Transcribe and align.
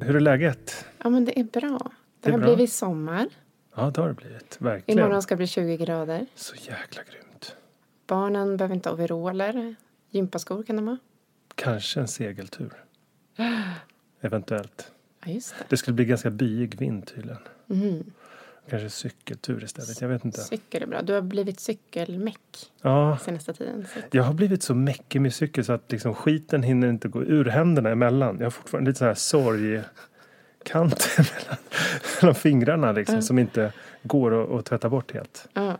Hur 0.00 0.16
är 0.16 0.20
läget? 0.20 0.86
Ja, 1.02 1.10
men 1.10 1.24
det 1.24 1.40
är 1.40 1.44
bra. 1.44 1.90
Det, 2.20 2.28
är 2.28 2.32
har 2.32 2.38
bra. 2.38 2.54
blivit 2.54 2.72
sommar. 2.72 3.28
Ja, 3.76 3.90
det 3.90 4.00
har 4.00 4.08
det 4.08 4.14
blivit. 4.14 4.56
Verkligen. 4.60 4.98
Imorgon 5.00 5.22
ska 5.22 5.34
det 5.34 5.36
bli 5.36 5.46
20 5.46 5.76
grader. 5.76 6.26
Så 6.34 6.54
jäkla 6.54 7.02
grymt. 7.12 7.56
Barnen 8.06 8.56
behöver 8.56 8.74
inte 8.74 8.90
overaller. 8.90 9.74
Gympaskor 10.10 10.62
kan 10.62 10.76
de 10.76 10.88
ha. 10.88 10.96
Kanske 11.54 12.00
en 12.00 12.08
segeltur. 12.08 12.72
Eventuellt. 14.20 14.92
Ja, 15.24 15.32
just 15.32 15.54
det. 15.58 15.64
Det 15.68 15.76
skulle 15.76 15.94
bli 15.94 16.04
ganska 16.04 16.30
byig 16.30 16.74
vind 16.78 17.06
tydligen. 17.06 17.38
Mhm. 17.66 18.12
Kanske 18.70 18.90
cykeltur 18.90 19.64
istället. 19.64 20.00
Jag 20.00 20.08
vet 20.08 20.24
inte. 20.24 20.40
Cykel 20.40 20.82
är 20.82 20.86
bra. 20.86 21.02
Du 21.02 21.12
har 21.12 21.22
blivit 21.22 21.60
cykelmeck 21.60 22.70
Ja, 22.82 23.18
senaste 23.18 23.54
tiden. 23.54 23.86
Så. 23.94 24.00
jag 24.10 24.22
har 24.22 24.34
blivit 24.34 24.62
så 24.62 24.74
mäckig 24.74 25.20
med 25.20 25.34
cykel 25.34 25.64
så 25.64 25.72
att 25.72 25.92
liksom 25.92 26.14
skiten 26.14 26.62
hinner 26.62 26.88
inte 26.88 27.08
gå 27.08 27.22
ur 27.22 27.44
händerna 27.44 27.90
emellan. 27.90 28.36
Jag 28.38 28.46
har 28.46 28.50
fortfarande 28.50 28.90
lite 28.90 28.98
så 28.98 29.04
här 29.04 29.14
sorgkanter 29.14 31.18
mellan, 31.34 31.58
mellan 32.20 32.34
fingrarna 32.34 32.92
liksom, 32.92 33.22
som 33.22 33.38
inte 33.38 33.72
går 34.02 34.42
att, 34.42 34.50
att 34.50 34.66
tvätta 34.66 34.88
bort 34.88 35.12
helt. 35.12 35.48
Ja. 35.52 35.78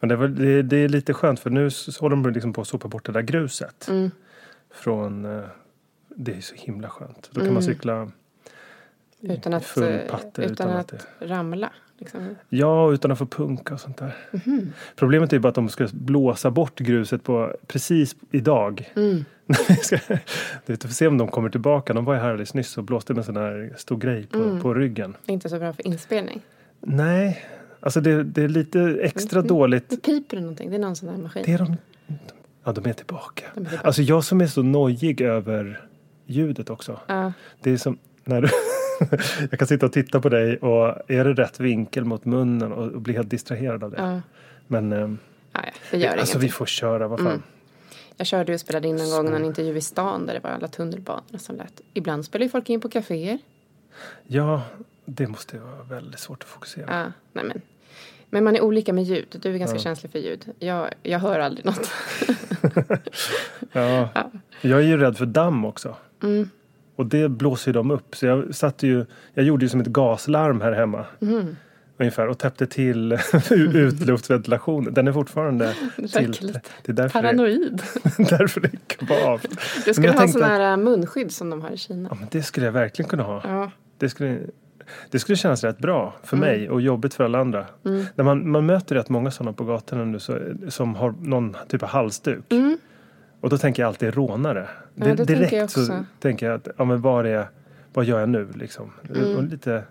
Men 0.00 0.08
det, 0.08 0.16
var, 0.16 0.28
det, 0.28 0.62
det 0.62 0.76
är 0.76 0.88
lite 0.88 1.14
skönt 1.14 1.40
för 1.40 1.50
nu 1.50 1.70
så 1.70 2.00
håller 2.00 2.16
de 2.16 2.32
liksom 2.32 2.52
på 2.52 2.60
att 2.60 2.68
sopa 2.68 2.88
bort 2.88 3.06
det 3.06 3.12
där 3.12 3.22
gruset. 3.22 3.88
Mm. 3.88 4.10
Från, 4.70 5.24
eh, 5.24 5.44
det 6.08 6.36
är 6.36 6.40
så 6.40 6.54
himla 6.54 6.88
skönt. 6.88 7.30
Då 7.32 7.40
kan 7.40 7.54
man 7.54 7.62
cykla 7.62 8.10
Utan 9.20 9.54
att, 9.54 9.76
eh, 9.76 9.98
patte 10.10 10.42
utan, 10.42 10.52
utan, 10.52 10.70
att, 10.70 10.92
att 10.92 11.06
ramla. 11.20 11.72
Liksom. 11.98 12.36
Ja, 12.48 12.92
utan 12.92 13.10
att 13.12 13.18
få 13.18 13.26
punka 13.26 13.74
och 13.74 13.80
sånt 13.80 13.96
där. 13.96 14.16
Mhm. 14.30 14.72
Problemet 14.96 15.32
är 15.32 15.36
ju 15.36 15.40
bara 15.40 15.48
att 15.48 15.54
de 15.54 15.68
ska 15.68 15.88
blåsa 15.92 16.50
bort 16.50 16.78
gruset 16.78 17.22
på 17.24 17.56
precis 17.66 18.16
idag. 18.30 18.92
Mm. 18.96 19.24
Vi 20.66 20.76
får 20.76 20.88
se 20.88 21.06
om 21.06 21.18
de 21.18 21.28
kommer 21.28 21.50
tillbaka. 21.50 21.92
De 21.92 22.04
var 22.04 22.14
ju 22.14 22.20
här 22.20 22.28
alldeles 22.30 22.54
nyss 22.54 22.78
och 22.78 22.84
blåste 22.84 23.12
med 23.14 23.18
en 23.18 23.24
sån 23.24 23.36
här 23.36 23.74
stor 23.76 23.96
grej 23.98 24.26
på, 24.26 24.38
Mm. 24.38 24.60
på 24.60 24.74
ryggen. 24.74 25.16
Inte 25.26 25.48
så 25.48 25.58
bra 25.58 25.72
för 25.72 25.86
inspelning. 25.86 26.40
Nej, 26.80 27.44
alltså 27.80 28.00
det, 28.00 28.24
det 28.24 28.42
är 28.42 28.48
lite 28.48 28.98
extra 29.02 29.38
Mm. 29.40 29.48
dåligt. 29.48 29.90
Det 29.90 29.96
piper 29.96 30.36
det 30.36 30.40
någonting. 30.42 30.70
Det 30.70 30.76
är 30.76 30.80
någon 30.80 30.96
sån 30.96 31.08
där 31.08 31.16
maskin. 31.22 31.42
Det 31.46 31.52
är 31.52 31.58
de, 31.58 31.76
ja, 32.64 32.72
de 32.72 32.88
är 32.88 32.92
tillbaka. 32.92 33.44
De 33.54 33.60
är 33.60 33.64
tillbaka. 33.64 33.86
Alltså 33.86 34.02
jag 34.02 34.24
som 34.24 34.40
är 34.40 34.46
så 34.46 34.62
nojig 34.62 35.20
över 35.20 35.80
ljudet 36.26 36.70
också. 36.70 37.00
Ja. 37.06 37.32
Det 37.62 37.70
är 37.70 37.76
som 37.76 37.98
när 38.24 38.40
du 38.42 38.48
jag 39.50 39.58
kan 39.58 39.68
sitta 39.68 39.86
och 39.86 39.92
titta 39.92 40.20
på 40.20 40.28
dig 40.28 40.56
och 40.56 41.10
är 41.10 41.24
det 41.24 41.32
rätt 41.32 41.60
vinkel 41.60 42.04
mot 42.04 42.24
munnen 42.24 42.72
och, 42.72 42.88
och 42.88 43.00
bli 43.00 43.14
helt 43.14 43.30
distraherad 43.30 43.84
av 43.84 43.90
det. 43.90 43.96
Ja. 43.96 44.20
Men 44.66 44.92
ehm, 44.92 45.18
Ja, 45.52 45.60
ja, 45.64 45.72
det 45.90 45.98
gör 45.98 46.16
alltså 46.16 46.38
vi 46.38 46.48
får 46.48 46.66
köra, 46.66 47.08
vad 47.08 47.18
fan. 47.18 47.26
Mm. 47.26 47.42
Jag 48.16 48.26
körde 48.26 48.54
och 48.54 48.60
spelade 48.60 48.88
in 48.88 49.00
en 49.00 49.10
gång 49.10 49.34
en 49.34 49.44
intervju 49.44 49.76
i 49.76 49.80
stan 49.80 50.26
där 50.26 50.34
det 50.34 50.40
var 50.40 50.50
alla 50.50 50.68
tunnelbanorna 50.68 51.38
som 51.38 51.56
lät. 51.56 51.80
Ibland 51.94 52.24
spelar 52.24 52.44
ju 52.44 52.50
folk 52.50 52.70
in 52.70 52.80
på 52.80 52.88
kaféer. 52.88 53.38
Ja, 54.26 54.62
det 55.04 55.26
måste 55.26 55.58
vara 55.58 55.82
väldigt 55.82 56.20
svårt 56.20 56.42
att 56.42 56.48
fokusera. 56.48 56.86
Ja, 56.98 57.12
nej 57.32 57.44
men. 57.44 57.62
men 58.30 58.44
man 58.44 58.56
är 58.56 58.60
olika 58.60 58.92
med 58.92 59.04
ljud. 59.04 59.36
Du 59.42 59.54
är 59.54 59.58
ganska 59.58 59.78
känslig 59.78 60.12
för 60.12 60.18
ljud. 60.18 60.52
Jag, 60.58 60.88
jag 61.02 61.18
hör 61.18 61.40
aldrig 61.40 61.66
något. 61.66 61.90
Ja. 63.72 64.08
Ja. 64.14 64.30
Jag 64.60 64.78
är 64.78 64.84
ju 64.84 64.96
rädd 64.96 65.18
för 65.18 65.26
damm 65.26 65.64
också. 65.64 65.96
Mm. 66.22 66.50
Och 67.00 67.06
det 67.06 67.28
blåser 67.28 67.68
ju 67.68 67.72
de 67.72 67.90
upp. 67.90 68.16
Så 68.16 68.26
jag 68.26 68.54
satte 68.54 68.86
ju, 68.86 69.04
jag 69.34 69.44
gjorde 69.44 69.64
ju 69.64 69.68
som 69.68 69.80
ett 69.80 69.86
gaslarm 69.86 70.60
här 70.60 70.72
hemma. 70.72 71.04
Mm. 71.20 71.56
Ungefär 71.98 72.26
och 72.28 72.38
täppte 72.38 72.66
till 72.66 73.12
utluftsventilationen. 73.50 74.94
Den 74.94 75.08
är 75.08 75.12
fortfarande 75.12 75.74
Det 75.96 76.08
till. 76.08 76.52
Det 76.82 76.92
är 76.92 76.92
därför 76.92 77.22
det, 77.22 77.28
Paranoid. 77.28 77.82
därför 78.18 78.60
det 78.60 78.68
är 78.72 78.76
kvar. 78.96 79.40
Du 79.84 79.94
skulle 79.94 80.12
ha 80.12 80.24
att- 80.24 80.40
här 80.42 80.70
äh, 80.70 80.76
munskydd 80.76 81.32
som 81.32 81.50
de 81.50 81.62
har 81.62 81.70
i 81.70 81.76
Kina. 81.76 82.08
Ja, 82.12 82.16
men 82.20 82.28
det 82.30 82.42
skulle 82.42 82.66
jag 82.66 82.72
verkligen 82.72 83.08
kunna 83.08 83.22
ha. 83.22 83.42
Ja. 83.48 83.70
Det 83.98 84.08
skulle, 84.08 84.38
det 85.10 85.18
skulle 85.18 85.36
kännas 85.36 85.64
rätt 85.64 85.78
bra 85.78 86.14
för 86.24 86.36
Mm. 86.36 86.48
mig 86.48 86.70
och 86.70 86.80
jobbigt 86.80 87.14
för 87.14 87.24
alla 87.24 87.38
andra. 87.38 87.66
När 88.14 88.22
man, 88.24 88.50
man 88.50 88.66
möter 88.66 88.94
rätt 88.94 89.08
många 89.08 89.30
sådana 89.30 89.52
på 89.52 89.64
gatorna 89.64 90.04
nu 90.04 90.18
så, 90.18 90.38
som 90.68 90.94
har 90.94 91.14
någon 91.20 91.56
typ 91.68 91.82
av 91.82 91.88
halsduk. 91.88 92.44
Mm. 92.52 92.78
Och 93.40 93.50
då 93.50 93.58
tänker 93.58 93.82
jag 93.82 93.88
alltid 93.88 94.14
rånare. 94.14 94.68
Ja, 94.94 95.04
det 95.04 95.16
tänker 95.16 95.34
direkt 95.34 95.52
jag 95.52 95.70
så 95.70 96.04
tänker 96.18 96.46
jag 96.46 96.54
att, 96.54 96.68
ja 96.76 96.84
men 96.84 97.00
vad 97.00 97.26
är, 97.26 97.48
vad 97.92 98.04
gör 98.04 98.20
jag 98.20 98.28
nu 98.28 98.48
liksom? 98.54 98.90
Mm. 99.14 99.36
Och 99.36 99.42
lite, 99.42 99.84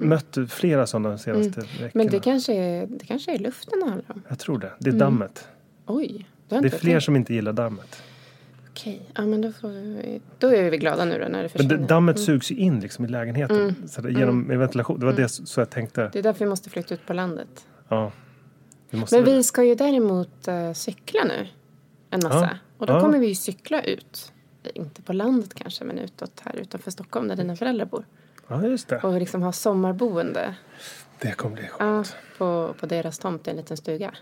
mött 0.00 0.38
flera 0.48 0.86
sådana 0.86 1.08
de 1.08 1.18
senaste 1.18 1.60
veckorna. 1.60 1.90
Men 1.94 2.06
det 2.06 2.20
kanske, 2.20 2.54
är, 2.54 2.86
det 2.86 3.06
kanske 3.06 3.34
är 3.34 3.38
luften 3.38 3.80
det 3.80 3.86
handlar 3.86 4.14
om. 4.14 4.22
Jag 4.28 4.38
tror 4.38 4.58
det. 4.58 4.72
Det 4.78 4.90
är 4.90 4.94
dammet. 4.94 5.48
Oj. 5.86 6.26
Det, 6.48 6.56
är 6.56 6.68
fler 6.68 6.92
tänkt. 6.92 7.04
som 7.04 7.16
inte 7.16 7.34
gillar 7.34 7.52
dammet. 7.52 8.02
Okej, 8.70 9.02
ja 9.14 9.26
men 9.26 9.40
då, 9.40 9.52
får 9.52 9.68
vi, 9.68 10.20
då 10.38 10.54
är 10.54 10.70
vi 10.70 10.78
glada 10.78 11.04
nu 11.04 11.12
då 11.12 11.18
när 11.18 11.28
det 11.28 11.36
Men 11.38 11.48
försvinner. 11.48 11.76
det, 11.76 11.84
dammet 11.86 12.20
sugs 12.20 12.50
ju 12.50 12.56
in 12.56 12.80
liksom 12.80 13.04
i 13.04 13.08
lägenheten. 13.08 13.74
Så 13.88 14.00
det, 14.00 14.12
genom 14.12 14.42
med 14.42 14.58
ventilation. 14.58 15.00
Det 15.00 15.06
var 15.06 15.12
det 15.12 15.28
så 15.28 15.60
jag 15.60 15.70
tänkte. 15.70 16.10
Det 16.12 16.18
är 16.18 16.22
därför 16.22 16.44
vi 16.44 16.48
måste 16.48 16.70
flytta 16.70 16.94
ut 16.94 17.06
på 17.06 17.12
landet. 17.12 17.66
Ja, 17.88 18.12
vi 18.90 18.98
måste 18.98 19.16
Men 19.16 19.24
vi 19.24 19.42
ska 19.42 19.64
ju 19.64 19.74
däremot 19.74 20.48
uh, 20.48 20.72
cykla 20.72 21.24
nu. 21.24 21.46
En 22.12 22.20
massa. 22.22 22.40
Ja. 22.40 22.48
Och 22.78 22.86
då 22.86 22.92
Ja. 22.92 23.00
kommer 23.00 23.18
vi 23.18 23.26
ju 23.26 23.34
cykla 23.34 23.82
ut. 23.82 24.32
Inte 24.74 25.02
på 25.02 25.12
landet 25.12 25.54
kanske, 25.54 25.84
men 25.84 25.98
utåt 25.98 26.40
här 26.44 26.56
utanför 26.56 26.90
Stockholm 26.90 27.28
där 27.28 27.36
dina 27.36 27.56
föräldrar 27.56 27.86
bor. 27.86 28.04
Ja, 28.48 28.66
just 28.66 28.88
det. 28.88 28.96
Och 28.98 29.18
liksom 29.18 29.42
ha 29.42 29.52
sommarboende 29.52 30.54
Det 31.20 31.32
kommer 31.32 31.54
bli 31.56 31.64
ja, 31.64 31.68
skönt. 31.78 32.16
på, 32.38 32.74
på 32.80 32.86
deras 32.86 33.18
tomt 33.18 33.46
i 33.46 33.50
en 33.50 33.56
liten 33.56 33.76
stuga. 33.76 34.14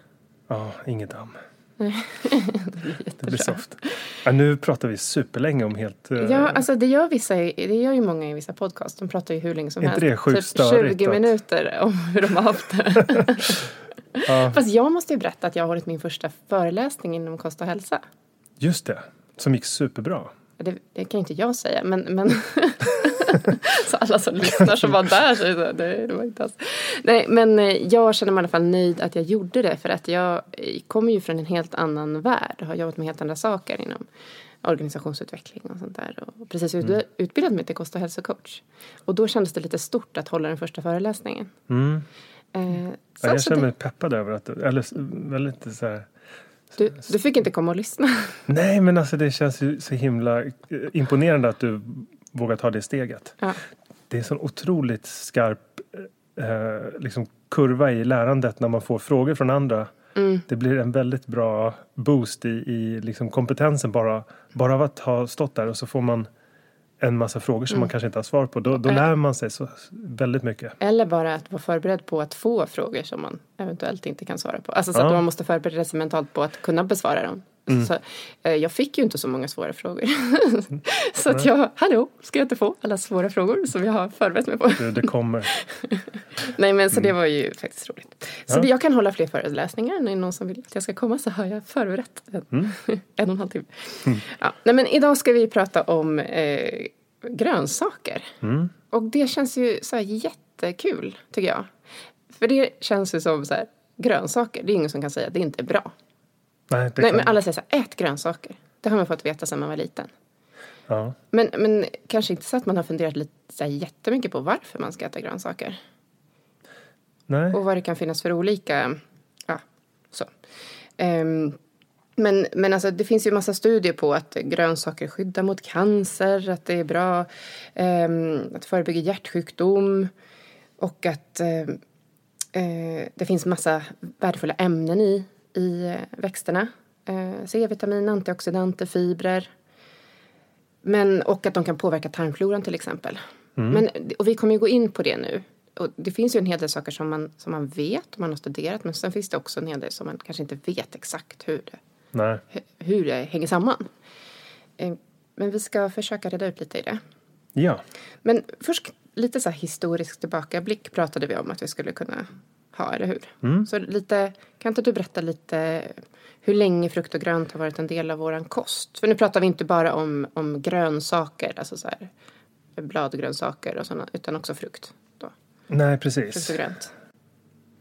Ja, 0.48 0.72
inget 0.86 1.10
damm. 1.10 1.28
Det 1.76 1.94
Det 3.20 3.26
blir 3.26 3.38
soft. 3.38 3.76
Ja, 4.24 4.32
nu 4.32 4.56
pratar 4.56 4.88
vi 4.88 4.96
superlänge 4.96 5.64
om 5.64 5.74
helt... 5.74 6.10
eh, 6.10 6.18
Ja, 6.18 6.48
alltså 6.48 6.74
det 6.74 6.86
gör, 6.86 7.08
vissa, 7.08 7.34
det 7.34 7.74
gör 7.82 7.92
ju 7.92 8.00
många 8.00 8.30
i 8.30 8.34
vissa 8.34 8.52
podcast. 8.52 8.98
De 8.98 9.08
pratar 9.08 9.34
ju 9.34 9.40
hur 9.40 9.54
länge 9.54 9.70
som 9.70 9.82
Är 9.82 9.86
inte 9.94 10.06
helst. 10.06 10.10
det 10.12 10.16
sjukt 10.16 10.36
typ 10.36 10.44
störigt 10.46 10.98
20 11.00 11.06
att- 11.06 11.12
minuter 11.12 11.78
om 11.82 11.92
hur 11.92 12.22
de 12.22 12.36
har 12.36 12.42
haft 12.42 12.70
det. 12.70 13.36
ja, 14.28 14.50
Fast 14.54 14.68
jag 14.68 14.92
måste 14.92 15.12
ju 15.12 15.18
berätta 15.18 15.46
att 15.46 15.56
jag 15.56 15.62
har 15.62 15.68
hållit 15.68 15.86
min 15.86 16.00
första 16.00 16.30
föreläsning 16.48 17.16
inom 17.16 17.38
kost 17.38 17.60
och 17.60 17.66
hälsa. 17.66 18.00
just 18.58 18.86
det. 18.86 18.98
Som 19.36 19.54
gick 19.54 19.64
superbra. 19.64 20.22
Det, 20.56 20.74
det 20.92 21.04
kan 21.04 21.20
inte 21.20 21.34
jag 21.34 21.56
säga, 21.56 21.84
men... 21.84 22.00
men 22.00 22.30
så 23.86 23.96
alla 23.96 24.18
som 24.18 24.34
lyssnar 24.34 24.76
som 24.76 24.92
var 24.92 25.02
där 25.02 25.34
säger 25.34 25.54
så, 25.54 25.72
det, 25.72 26.06
det 26.06 26.14
var 26.14 26.24
inte 26.24 26.42
alls. 26.42 26.54
Nej, 27.02 27.26
men 27.28 27.58
eh, 27.58 27.76
jag 27.76 28.14
känner 28.14 28.32
mig 28.32 28.40
i 28.40 28.42
alla 28.42 28.48
fall 28.48 28.62
nöjd 28.62 29.00
att 29.00 29.14
jag 29.14 29.24
gjorde 29.24 29.62
det. 29.62 29.76
För 29.76 29.88
att 29.88 30.08
jag 30.08 30.42
eh, 30.52 30.80
kommer 30.86 31.12
ju 31.12 31.20
från 31.20 31.38
en 31.38 31.46
helt 31.46 31.74
annan 31.74 32.20
värld. 32.20 32.62
Har 32.62 32.74
jobbat 32.74 32.96
med 32.96 33.06
helt 33.06 33.20
andra 33.20 33.36
saker 33.36 33.80
inom 33.80 34.06
organisationsutveckling 34.62 35.62
och 35.62 35.78
sånt 35.78 35.96
där. 35.96 36.24
Och 36.38 36.48
precis 36.48 36.74
ut, 36.74 37.06
utbildat 37.16 37.52
mig 37.52 37.64
till 37.64 37.74
kost 37.74 37.94
och 37.94 38.00
hälsocoach. 38.00 38.62
Och 39.04 39.14
då 39.14 39.28
kändes 39.28 39.52
det 39.52 39.60
lite 39.60 39.78
stort 39.78 40.16
att 40.16 40.28
hålla 40.28 40.48
den 40.48 40.58
första 40.58 40.82
föreläsningen. 40.82 41.50
Mm. 41.70 42.02
Eh, 42.52 42.62
så, 43.20 43.26
Ja, 43.26 43.32
jag 43.32 43.42
känner 43.42 43.56
det, 43.56 43.62
mig 43.62 43.72
peppad 43.72 44.12
över 44.12 44.32
att... 44.32 44.48
Eller 44.48 44.86
väldigt 45.30 45.74
så 45.74 45.86
här... 45.86 46.06
du, 46.76 46.90
du 47.08 47.18
fick 47.18 47.36
inte 47.36 47.50
komma 47.50 47.70
och 47.70 47.76
lyssna. 47.76 48.08
Nej, 48.46 48.80
men 48.80 48.98
alltså 48.98 49.16
det 49.16 49.30
känns 49.30 49.62
ju 49.62 49.80
så 49.80 49.94
himla 49.94 50.42
eh, 50.42 50.50
imponerande 50.92 51.48
att 51.48 51.58
du 51.58 51.80
vågar 52.32 52.56
ta 52.56 52.70
det 52.70 52.82
steget. 52.82 53.34
Ja. 53.38 53.54
Det 54.08 54.16
är 54.16 54.18
en 54.18 54.24
sån 54.24 54.40
otroligt 54.40 55.06
skarp 55.06 55.80
eh, 56.36 57.00
liksom 57.00 57.26
kurva 57.48 57.92
i 57.92 58.04
lärandet 58.04 58.60
när 58.60 58.68
man 58.68 58.82
får 58.82 58.98
frågor 58.98 59.34
från 59.34 59.50
andra. 59.50 59.86
Mm. 60.16 60.40
Det 60.48 60.56
blir 60.56 60.78
en 60.78 60.92
väldigt 60.92 61.26
bra 61.26 61.74
boost 61.94 62.44
i, 62.44 62.48
i 62.48 63.00
liksom 63.00 63.30
kompetensen 63.30 63.92
bara, 63.92 64.24
bara 64.52 64.74
av 64.74 64.82
att 64.82 64.98
ha 64.98 65.26
stått 65.26 65.54
där 65.54 65.66
och 65.66 65.76
så 65.76 65.86
får 65.86 66.00
man 66.00 66.26
en 67.00 67.16
massa 67.18 67.40
frågor 67.40 67.66
som 67.66 67.80
man 67.80 67.88
kanske 67.88 68.06
inte 68.06 68.18
har 68.18 68.22
svar 68.24 68.46
på. 68.46 68.60
Då, 68.60 68.76
då 68.76 68.88
Mm. 68.88 68.94
Lär 69.02 69.14
man 69.14 69.34
sig 69.34 69.50
så 69.50 69.68
väldigt 69.90 70.42
mycket. 70.42 70.72
Eller 70.78 71.06
bara 71.06 71.34
att 71.34 71.52
vara 71.52 71.62
förberedd 71.62 72.06
på 72.06 72.20
att 72.20 72.34
få 72.34 72.66
frågor 72.66 73.02
som 73.02 73.22
man 73.22 73.38
eventuellt 73.56 74.06
inte 74.06 74.24
kan 74.24 74.38
svara 74.38 74.60
på. 74.60 74.72
Alltså 74.72 74.92
så 74.92 75.00
Ja. 75.00 75.06
att 75.06 75.12
man 75.12 75.24
måste 75.24 75.44
förbereda 75.44 75.84
sig 75.84 75.98
mentalt 75.98 76.32
på 76.32 76.42
att 76.42 76.62
kunna 76.62 76.84
besvara 76.84 77.22
dem. 77.26 77.42
Så, 77.86 77.96
eh, 78.42 78.54
jag 78.54 78.72
fick 78.72 78.98
ju 78.98 79.04
inte 79.04 79.18
så 79.18 79.28
många 79.28 79.48
svåra 79.48 79.72
frågor. 79.72 80.04
så 81.14 81.30
att 81.30 81.44
jag, 81.44 81.70
hallå, 81.74 82.08
ska 82.22 82.38
jag 82.38 82.44
inte 82.44 82.56
få 82.56 82.74
alla 82.80 82.98
svåra 82.98 83.30
frågor 83.30 83.66
som 83.66 83.84
jag 83.84 83.92
har 83.92 84.08
förberett 84.08 84.46
mig 84.46 84.58
på? 84.58 84.68
Det, 84.68 84.90
det 84.90 85.02
kommer. 85.02 85.46
Nej 86.56 86.72
men 86.72 86.90
så 86.90 87.00
det 87.00 87.12
var 87.12 87.26
ju 87.26 87.54
faktiskt 87.54 87.90
roligt. 87.90 88.28
Så 88.46 88.56
Ja. 88.58 88.62
det, 88.62 88.68
jag 88.68 88.80
kan 88.80 88.92
hålla 88.92 89.12
fler 89.12 89.26
föreläsningar. 89.26 90.00
När 90.00 90.16
någon 90.16 90.32
som 90.32 90.48
vill 90.48 90.58
att 90.66 90.74
jag 90.74 90.82
ska 90.82 90.94
komma 90.94 91.18
så 91.18 91.30
har 91.30 91.44
jag 91.46 91.64
förberett 91.66 92.22
en, 92.32 92.42
en 93.16 93.28
och 93.28 93.32
en 93.34 93.38
halv 93.38 93.48
timme. 93.48 93.64
Ja. 94.40 94.52
Nej 94.64 94.74
men 94.74 94.86
idag 94.86 95.16
ska 95.16 95.32
vi 95.32 95.46
prata 95.46 95.82
om 95.82 96.18
eh, 96.18 96.86
grönsaker. 97.28 98.22
Och 98.90 99.02
det 99.02 99.30
känns 99.30 99.56
ju 99.56 99.78
så 99.82 99.96
här 99.96 100.02
jättekul 100.02 101.18
tycker 101.32 101.48
jag. 101.48 101.64
För 102.38 102.48
det 102.48 102.70
känns 102.80 103.14
ju 103.14 103.20
som 103.20 103.44
så 103.46 103.54
här, 103.54 103.64
grönsaker, 103.96 104.62
det 104.62 104.72
är 104.72 104.74
ingen 104.74 104.90
som 104.90 105.00
kan 105.00 105.10
säga 105.10 105.26
att 105.26 105.34
det 105.34 105.40
inte 105.40 105.62
är 105.62 105.66
bra. 105.66 105.92
Nej, 106.70 106.90
Nej 106.96 107.12
men 107.12 107.28
alla 107.28 107.42
säger 107.42 107.52
så 107.52 107.60
här, 107.68 107.80
ät 107.80 107.96
grönsaker. 107.96 108.56
Det 108.80 108.88
har 108.88 108.96
man 108.96 109.06
fått 109.06 109.24
veta 109.24 109.46
sedan 109.46 109.58
man 109.58 109.68
var 109.68 109.76
liten. 109.76 110.08
ja. 110.86 111.14
Men, 111.30 111.50
men 111.58 111.84
kanske 112.06 112.32
inte 112.32 112.44
så 112.44 112.56
att 112.56 112.66
man 112.66 112.76
har 112.76 112.84
funderat 112.84 113.16
lite 113.16 113.32
så 113.48 113.64
här, 113.64 113.70
jättemycket 113.70 114.32
på 114.32 114.40
varför 114.40 114.78
man 114.78 114.92
ska 114.92 115.06
äta 115.06 115.20
grönsaker. 115.20 115.80
Nej. 117.26 117.54
Och 117.54 117.64
vad 117.64 117.76
det 117.76 117.80
kan 117.80 117.96
finnas 117.96 118.22
för 118.22 118.32
olika, 118.32 118.94
ja, 119.46 119.60
så. 120.10 120.24
Ehm, 120.96 121.52
men, 122.16 122.46
men 122.52 122.72
alltså, 122.72 122.90
det 122.90 123.04
finns 123.04 123.26
ju 123.26 123.32
massa 123.32 123.54
studier 123.54 123.92
på 123.92 124.14
att 124.14 124.34
grönsaker 124.34 125.08
skyddar 125.08 125.42
mot 125.42 125.60
cancer, 125.60 126.50
att 126.50 126.64
det 126.64 126.74
är 126.74 126.84
bra 126.84 127.24
ehm, 127.74 128.54
att 128.54 128.64
förebygga 128.64 129.00
hjärtsjukdom 129.00 130.08
och 130.78 131.06
att 131.06 131.40
ehm, 131.40 131.80
eh, 132.52 133.08
det 133.14 133.24
finns 133.26 133.46
massa 133.46 133.82
värdefulla 134.00 134.54
ämnen 134.54 135.00
i, 135.00 135.24
i 135.54 135.96
växterna. 136.10 136.68
Eh, 137.04 137.46
C-vitamin, 137.46 138.08
antioxidanter, 138.08 138.86
fibrer. 138.86 139.48
Men, 140.82 141.22
och 141.22 141.46
att 141.46 141.54
de 141.54 141.64
kan 141.64 141.78
påverka 141.78 142.08
tarmfloran 142.08 142.62
till 142.62 142.74
exempel. 142.74 143.18
Men, 143.54 143.88
och 144.18 144.28
vi 144.28 144.34
kommer 144.34 144.54
ju 144.54 144.58
gå 144.58 144.68
in 144.68 144.92
på 144.92 145.02
det 145.02 145.16
nu. 145.16 145.42
Och 145.74 145.88
det 145.96 146.10
finns 146.10 146.36
ju 146.36 146.38
en 146.38 146.46
hel 146.46 146.58
del 146.58 146.68
saker 146.68 146.92
som 146.92 147.08
man, 147.08 147.32
som 147.36 147.52
man 147.52 147.66
vet 147.66 148.14
och 148.14 148.20
man 148.20 148.30
har 148.30 148.36
studerat. 148.36 148.84
Men 148.84 148.94
sen 148.94 149.12
finns 149.12 149.28
det 149.28 149.36
också 149.36 149.60
en 149.60 149.66
hel 149.66 149.80
del 149.80 149.92
som 149.92 150.06
man 150.06 150.18
kanske 150.24 150.42
inte 150.42 150.58
vet 150.64 150.94
exakt 150.94 151.48
hur 151.48 151.62
det, 151.64 151.78
Nej. 152.10 152.38
hur 152.78 153.04
det 153.04 153.22
hänger 153.22 153.46
samman. 153.46 153.88
Eh, 154.76 154.94
Men 155.34 155.50
vi 155.50 155.60
ska 155.60 155.90
försöka 155.90 156.28
reda 156.28 156.46
ut 156.46 156.60
lite 156.60 156.78
i 156.78 156.82
det. 156.82 156.98
Ja. 157.52 157.80
Men 158.22 158.42
först 158.60 158.92
lite 159.14 159.40
så 159.40 159.50
historisk 159.50 160.20
tillbakablick 160.20 160.92
pratade 160.92 161.26
vi 161.26 161.36
om 161.36 161.50
att 161.50 161.62
vi 161.62 161.68
skulle 161.68 161.92
kunna 161.92 162.26
ha, 162.80 162.92
eller 162.94 163.06
hur? 163.06 163.64
Så 163.66 163.78
lite, 163.78 164.32
kan 164.58 164.70
inte 164.70 164.82
du 164.82 164.92
berätta 164.92 165.20
lite 165.20 165.82
hur 166.40 166.54
länge 166.54 166.88
frukt 166.88 167.14
och 167.14 167.20
grönt 167.20 167.52
har 167.52 167.58
varit 167.60 167.78
en 167.78 167.86
del 167.86 168.10
av 168.10 168.18
våran 168.18 168.44
kost? 168.44 168.98
För 168.98 169.06
nu 169.08 169.14
pratar 169.14 169.40
vi 169.40 169.46
inte 169.46 169.64
bara 169.64 169.92
om, 169.94 170.26
om 170.34 170.62
grönsaker, 170.62 171.52
alltså 171.56 171.76
så 171.76 171.88
här 171.88 172.08
bladgrönsaker 172.82 173.76
och 173.76 173.86
sådana, 173.86 174.06
utan 174.12 174.36
också 174.36 174.54
frukt. 174.54 174.94
Då. 175.18 175.30
Nej, 175.66 175.98
frukt 175.98 176.02
precis. 176.02 176.50
och 176.50 176.56
grönt. 176.56 176.92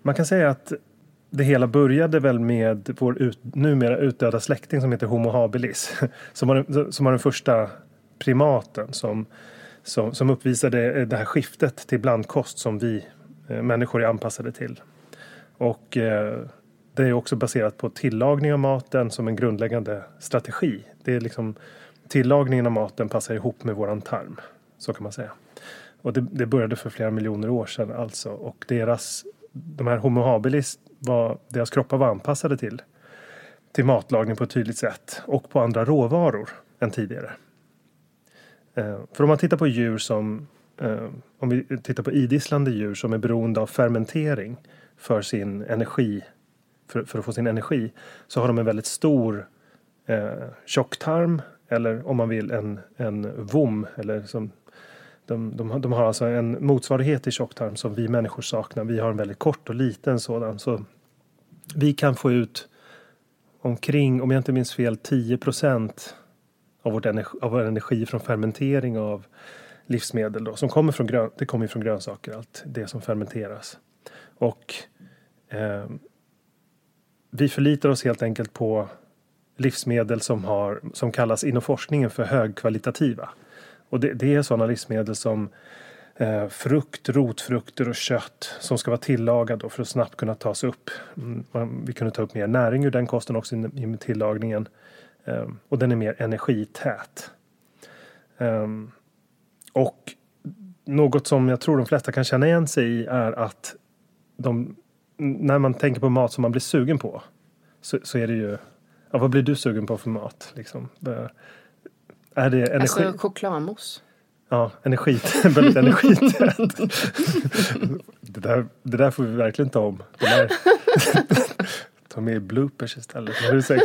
Man 0.02 0.16
kan 0.16 0.26
säga 0.26 0.50
att 0.50 0.74
det 1.30 1.44
hela 1.44 1.68
började 1.68 2.20
väl 2.20 2.40
med 2.40 2.96
vår 3.00 3.22
ut, 3.22 3.40
numera 3.44 3.98
utdöda 3.98 4.40
släkting 4.40 4.82
som 4.82 4.92
heter 4.92 5.08
Homo 5.08 5.30
habilis. 5.30 5.94
Som 6.34 6.48
var, 6.48 6.56
den- 6.68 6.92
som 6.92 7.06
var 7.06 7.12
den 7.12 7.20
första 7.20 7.70
primaten 8.20 8.94
som, 8.94 9.26
som, 9.84 10.14
som 10.14 10.30
uppvisade 10.30 11.06
det 11.06 11.18
här 11.18 11.26
skiftet 11.26 11.76
till 11.88 12.00
blandkost 12.00 12.60
som 12.60 12.80
vi 12.80 13.06
eh, 13.50 13.62
människor 13.62 14.04
är 14.04 14.08
anpassade 14.08 14.52
till. 14.52 14.80
Och 15.60 15.98
eh, 15.98 16.40
det 16.94 17.04
är 17.04 17.14
också 17.14 17.36
baserat 17.36 17.78
på 17.78 17.90
tillagning 17.90 18.54
av 18.54 18.60
maten 18.60 19.12
som 19.12 19.28
en 19.28 19.36
grundläggande 19.36 20.04
strategi. 20.20 20.84
Det 21.04 21.16
är 21.16 21.20
liksom 21.20 21.56
tillagningen 22.08 22.66
av 22.66 22.72
maten 22.72 23.10
passar 23.10 23.36
ihop 23.36 23.64
med 23.64 23.76
våran 23.76 24.02
tarm. 24.02 24.40
Så 24.78 24.94
kan 24.94 25.04
man 25.04 25.12
säga. 25.12 25.32
Och 26.02 26.14
det, 26.14 26.26
det 26.32 26.46
började 26.46 26.76
för 26.76 26.90
flera 26.90 27.12
miljoner 27.12 27.50
år 27.50 27.66
sedan 27.66 27.92
alltså. 27.92 28.30
Och 28.30 28.66
deras, 28.68 29.24
de 29.52 29.88
här 29.88 29.98
Homo 29.98 30.22
habilis, 30.22 30.80
var, 31.00 31.38
deras 31.48 31.70
kroppar 31.70 31.98
var 31.98 32.08
anpassade 32.08 32.58
till, 32.58 32.82
till 33.72 33.86
matlagning 33.86 34.36
på 34.36 34.44
ett 34.44 34.50
tydligt 34.50 34.78
sätt. 34.78 35.22
Och 35.26 35.50
på 35.50 35.60
andra 35.60 35.86
råvaror 35.86 36.50
än 36.80 36.92
tidigare. 36.92 37.32
Eh, 38.76 39.00
för 39.14 39.24
om 39.24 39.28
man 39.28 39.38
tittar 39.38 39.58
på 39.58 39.68
djur 39.68 39.98
som, 39.98 40.48
eh, 40.82 41.10
om 41.40 41.50
vi 41.50 41.78
tittar 41.78 42.04
på 42.04 42.12
idisslande 42.12 42.72
djur 42.72 42.94
som 42.94 43.14
är 43.14 43.18
beroende 43.18 43.60
av 43.60 43.68
fermentering 43.68 44.58
för 45.00 45.22
sin 45.22 45.62
energi, 45.62 46.22
för, 46.88 47.04
för 47.04 47.20
att 47.20 47.26
få 47.26 47.34
sin 47.34 47.48
energi, 47.48 47.92
så 48.28 48.40
har 48.42 48.48
de 48.48 48.58
en 48.58 48.66
väldigt 48.66 48.86
stor 48.86 49.48
eh, 50.06 50.30
tjocktarm 50.66 51.42
eller 51.68 52.08
om 52.08 52.18
man 52.18 52.30
vill 52.30 52.52
en, 52.52 52.80
en 52.98 53.46
vom 53.46 53.88
eller 53.96 54.22
som 54.22 54.52
de, 55.26 55.58
de, 55.58 55.72
har- 55.72 55.80
de 55.80 55.92
har 55.92 56.04
alltså 56.06 56.26
en 56.26 56.66
motsvarighet 56.66 57.24
till 57.24 57.32
tjocktarm 57.32 57.76
som 57.76 57.94
vi 57.94 58.08
människor 58.08 58.42
saknar. 58.42 58.84
Vi 58.84 59.00
har 59.00 59.10
en 59.10 59.18
väldigt 59.18 59.40
kort 59.40 59.70
och 59.70 59.76
liten 59.76 60.20
sådan. 60.20 60.60
Så 60.60 60.86
vi 61.76 61.94
kan 61.94 62.16
få 62.16 62.32
ut 62.32 62.70
omkring, 63.62 64.22
om 64.22 64.32
jag 64.32 64.40
inte 64.40 64.52
minns 64.52 64.74
fel, 64.74 64.98
10 64.98 65.38
procent 65.38 66.16
av, 66.82 66.92
vårt 66.94 67.06
energi, 67.06 67.38
av 67.42 67.52
vår 67.52 67.62
energi 67.62 68.06
från 68.06 68.20
fermentering 68.20 68.98
av 69.00 69.26
livsmedel. 69.86 70.44
Då, 70.44 70.56
som 70.56 70.70
kommer 70.70 70.92
från, 70.92 71.08
grön, 71.08 71.32
det 71.38 71.46
kommer 71.46 71.68
från 71.68 71.84
grönsaker, 71.84 72.34
allt 72.34 72.64
det 72.66 72.88
som 72.88 73.02
fermenteras. 73.02 73.78
Och 74.38 74.74
Ehm, 75.50 76.00
vi 77.32 77.50
förlitar 77.50 77.90
oss 77.90 78.04
helt 78.04 78.22
enkelt 78.22 78.54
på 78.54 78.88
livsmedel 79.58 80.22
som, 80.22 80.46
har, 80.46 80.82
som 80.94 81.12
kallas 81.12 81.44
inom 81.44 81.62
forskningen 81.62 82.10
för 82.10 82.24
högkvalitativa. 82.24 83.30
Och 83.90 84.00
det, 84.00 84.14
det 84.14 84.36
är 84.36 84.42
sådana 84.42 84.66
livsmedel 84.66 85.16
som 85.16 85.50
eh, 86.16 86.48
frukt, 86.48 87.10
rotfrukter 87.10 87.90
och 87.90 87.96
kött 87.96 88.56
som 88.60 88.78
ska 88.78 88.92
vara 88.92 89.02
tillagad 89.02 89.72
för 89.72 89.82
att 89.82 89.88
snabbt 89.88 90.16
kunna 90.16 90.36
tas 90.36 90.64
upp. 90.64 90.90
Mm, 91.18 91.44
man, 91.52 91.86
vi 91.86 91.94
kunde 91.94 92.12
ta 92.12 92.22
upp 92.22 92.34
mer 92.34 92.48
näring 92.48 92.86
ur 92.86 92.92
den 92.92 93.08
kosten 93.08 93.36
också 93.36 93.56
i, 93.56 93.60
i 93.60 93.98
tillagningen. 94.00 94.68
Eh, 95.26 95.48
och 95.70 95.80
den 95.80 95.92
är 95.92 95.96
mer 95.96 96.16
energität. 96.18 97.32
Eh, 98.38 98.68
och 99.74 100.14
något 100.86 101.28
som 101.28 101.50
jag 101.50 101.62
tror 101.62 101.78
de 101.78 101.86
flesta 101.86 102.12
kan 102.12 102.24
känna 102.24 102.48
igen 102.48 102.68
sig 102.68 102.86
i 102.86 103.06
är 103.06 103.32
att 103.32 103.76
de, 104.38 104.76
när 105.20 105.60
man 105.60 105.74
tänker 105.74 106.02
på 106.02 106.10
mat 106.10 106.34
som 106.34 106.42
man 106.42 106.52
blir 106.52 106.62
sugen 106.62 107.00
på 107.00 107.24
så, 107.82 108.00
så 108.04 108.18
är 108.18 108.28
det 108.28 108.34
ju, 108.34 108.58
ja, 109.12 109.20
vad 109.20 109.30
blir 109.30 109.42
du 109.42 109.56
sugen 109.56 109.86
på 109.86 109.98
för 109.98 110.10
mat? 110.10 110.54
Liksom? 110.56 110.90
Är 112.36 112.50
det 112.50 112.66
energi? 112.68 112.82
Alltså 112.82 113.14
chokladmousse. 113.18 114.02
Ja, 114.50 114.72
energi, 114.84 115.20
väldigt 115.44 115.76
energität. 115.76 116.58
det, 118.22 118.40
där, 118.40 118.66
det 118.84 118.98
där 118.98 119.12
får 119.12 119.24
vi 119.24 119.36
verkligen 119.36 119.70
ta 119.70 119.80
om. 119.80 120.04
Det 120.20 120.26
där, 120.26 120.52
ta 122.10 122.22
med 122.22 122.42
bloopers 122.42 122.98
istället. 122.98 123.36
När 123.44 123.54
du 123.56 123.62
säger 123.62 123.82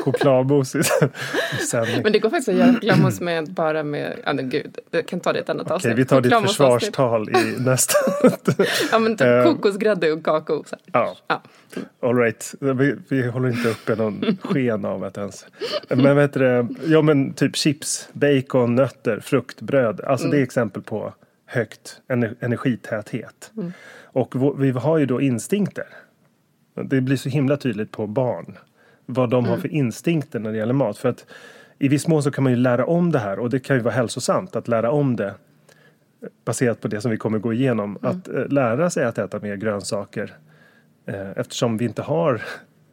sändning. 1.71 2.01
Men 2.03 2.13
det 2.13 2.19
går 2.19 2.31
faktiskt 2.31 2.49
att 2.49 2.55
göra 2.55 2.73
chokladmousse 2.73 3.25
med 3.25 3.51
bara 3.53 3.83
med, 3.83 4.19
ja 4.25 4.33
men 4.33 4.49
gud, 4.49 4.79
jag 4.91 5.07
kan 5.09 5.21
ta 5.21 5.33
det 5.33 5.39
i 5.39 5.43
ett 5.43 5.49
annat 5.51 5.63
Okej, 5.67 5.75
avsnitt. 5.75 5.99
vi 5.99 6.05
tar 6.05 6.21
ditt 6.21 6.35
försvarstal 6.35 7.29
i 7.31 7.55
nästa. 7.59 7.95
Ja 8.93 8.99
men 8.99 9.17
typ 9.17 9.27
Eh. 9.27 9.43
kokosgrädde 9.45 10.13
och 10.13 10.25
kakao. 10.25 10.65
Så 10.67 10.77
ja, 10.93 11.17
Ja. 11.29 11.43
all 12.03 12.17
right. 12.17 12.55
Vi, 12.61 12.95
vi 13.09 13.27
håller 13.27 13.49
inte 13.49 13.69
uppe 13.69 13.95
någon 13.95 14.39
sken 14.43 14.85
av 14.85 15.05
att 15.05 15.17
ens. 15.19 15.47
Men 15.89 16.19
heter 16.19 16.41
det? 16.41 16.69
Ja, 16.87 17.03
men 17.03 17.33
typ 17.33 17.57
chips, 17.57 18.09
bacon, 18.13 18.75
nötter, 18.75 19.21
frukt, 19.21 19.61
bröd. 19.61 20.01
Alltså 20.01 20.29
det 20.29 20.39
är 20.39 20.43
exempel 20.43 20.83
på 20.83 21.15
högt 21.47 22.01
ener- 22.09 22.35
energitäthet. 22.41 23.51
Och 24.03 24.35
vå- 24.35 24.61
vi 24.61 24.71
har 24.71 24.99
ju 24.99 25.07
då 25.07 25.21
instinkter. 25.21 25.85
Det 26.75 27.01
blir 27.01 27.17
så 27.17 27.29
himla 27.29 27.57
tydligt 27.57 27.91
på 27.91 28.07
barn 28.07 28.59
vad 29.07 29.31
de 29.31 29.45
har 29.45 29.57
för 29.57 29.69
instinkter 29.69 30.39
när 30.39 30.53
det 30.53 30.59
gäller 30.59 30.75
mat. 30.75 30.99
För 30.99 31.09
att 31.09 31.27
i 31.79 31.89
viss 31.89 32.09
mån 32.09 32.23
så 32.23 32.31
kan 32.31 32.45
man 32.45 32.53
ju 32.53 32.59
lära 32.59 32.87
om 32.87 33.13
det 33.13 33.19
här 33.19 33.39
och 33.39 33.51
det 33.51 33.61
kan 33.61 33.77
ju 33.77 33.83
vara 33.83 33.95
hälsosamt 33.95 34.57
att 34.57 34.69
lära 34.69 34.91
om 34.91 35.17
det 35.17 35.35
baserat 36.45 36.81
på 36.81 36.89
det 36.89 37.01
som 37.01 37.11
vi 37.11 37.17
kommer 37.17 37.39
gå 37.39 37.53
igenom. 37.53 37.99
Att 38.03 38.29
eh, 38.29 38.47
lära 38.49 38.91
sig 38.91 39.05
att 39.05 39.19
äta 39.19 39.41
mer 39.41 39.57
grönsaker 39.57 40.35
eh, 41.07 41.31
eftersom 41.31 41.77
vi 41.77 41.85
inte 41.85 42.03
har 42.03 42.43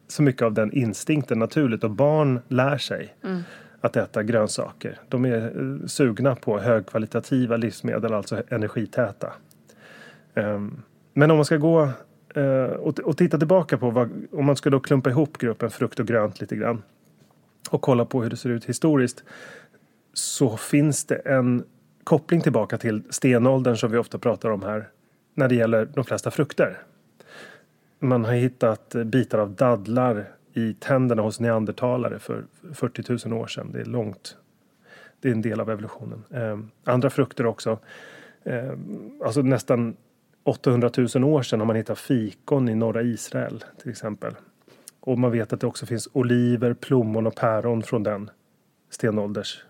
så 0.08 0.22
mycket 0.22 0.42
av 0.42 0.52
den 0.52 0.72
instinkten 0.72 1.38
naturligt 1.38 1.84
och 1.84 1.90
barn 1.90 2.40
lär 2.48 2.78
sig 2.78 3.14
att 3.80 3.96
äta 3.96 4.22
grönsaker. 4.22 4.98
De 5.08 5.24
är 5.24 5.44
eh, 5.44 5.86
sugna 5.86 6.34
på 6.34 6.58
högkvalitativa 6.58 7.56
livsmedel, 7.56 8.12
alltså 8.12 8.42
energitäta. 8.48 9.32
Ehm, 10.34 10.82
Men 11.14 11.30
om 11.30 11.36
man 11.36 11.44
ska 11.44 11.56
gå 11.56 11.88
eh, 12.34 12.64
och, 12.64 12.98
och 12.98 13.16
titta 13.16 13.38
tillbaka 13.38 13.78
på 13.78 13.90
vad, 13.90 14.10
om 14.32 14.44
man 14.44 14.56
ska 14.56 14.70
då 14.70 14.80
klumpa 14.80 15.10
ihop 15.10 15.38
gruppen 15.38 15.70
frukt 15.70 16.00
och 16.00 16.06
grönt 16.06 16.40
lite 16.40 16.56
grann 16.56 16.82
och 17.70 17.80
kolla 17.82 18.04
på 18.04 18.22
hur 18.22 18.30
det 18.30 18.36
ser 18.36 18.50
ut 18.50 18.64
historiskt 18.64 19.24
så 20.12 20.56
finns 20.56 21.04
det 21.04 21.14
en 21.14 21.64
koppling 22.04 22.40
tillbaka 22.40 22.78
till 22.78 23.02
stenåldern 23.10 23.76
som 23.76 23.90
vi 23.90 23.98
ofta 23.98 24.18
pratar 24.18 24.50
om 24.50 24.62
här 24.62 24.88
när 25.34 25.48
det 25.48 25.54
gäller 25.54 25.88
de 25.94 26.04
flesta 26.04 26.30
frukter. 26.30 26.78
Man 27.98 28.24
har 28.24 28.32
hittat 28.32 28.94
bitar 29.06 29.38
av 29.38 29.50
dadlar 29.54 30.28
i 30.52 30.74
tänderna 30.74 31.22
hos 31.22 31.40
neandertalare 31.40 32.18
för 32.18 32.44
40 32.74 33.28
000 33.28 33.40
år 33.40 33.46
sedan. 33.46 33.70
Det 33.72 33.80
är 33.80 33.84
långt. 33.84 34.36
Det 35.20 35.28
är 35.28 35.32
en 35.32 35.42
del 35.42 35.60
av 35.60 35.70
evolutionen. 35.70 36.24
Eh, 36.30 36.58
andra 36.84 37.10
frukter 37.10 37.46
också. 37.46 37.78
Eh, 38.44 38.72
alltså 39.24 39.42
nästan 39.42 39.96
800 40.44 40.90
000 41.14 41.24
år 41.24 41.42
sedan 41.42 41.60
har 41.60 41.66
man 41.66 41.76
hittat 41.76 41.98
fikon 41.98 42.68
i 42.68 42.74
norra 42.74 43.02
Israel 43.02 43.64
till 43.82 43.90
exempel. 43.90 44.34
Och 45.00 45.18
man 45.18 45.30
vet 45.30 45.52
att 45.52 45.60
det 45.60 45.66
också 45.66 45.86
finns 45.86 46.08
oliver, 46.12 46.74
plommon 46.74 47.26
och 47.26 47.34
päron 47.34 47.82
från 47.82 48.02
den 48.02 48.30
stenålders, 48.90 49.64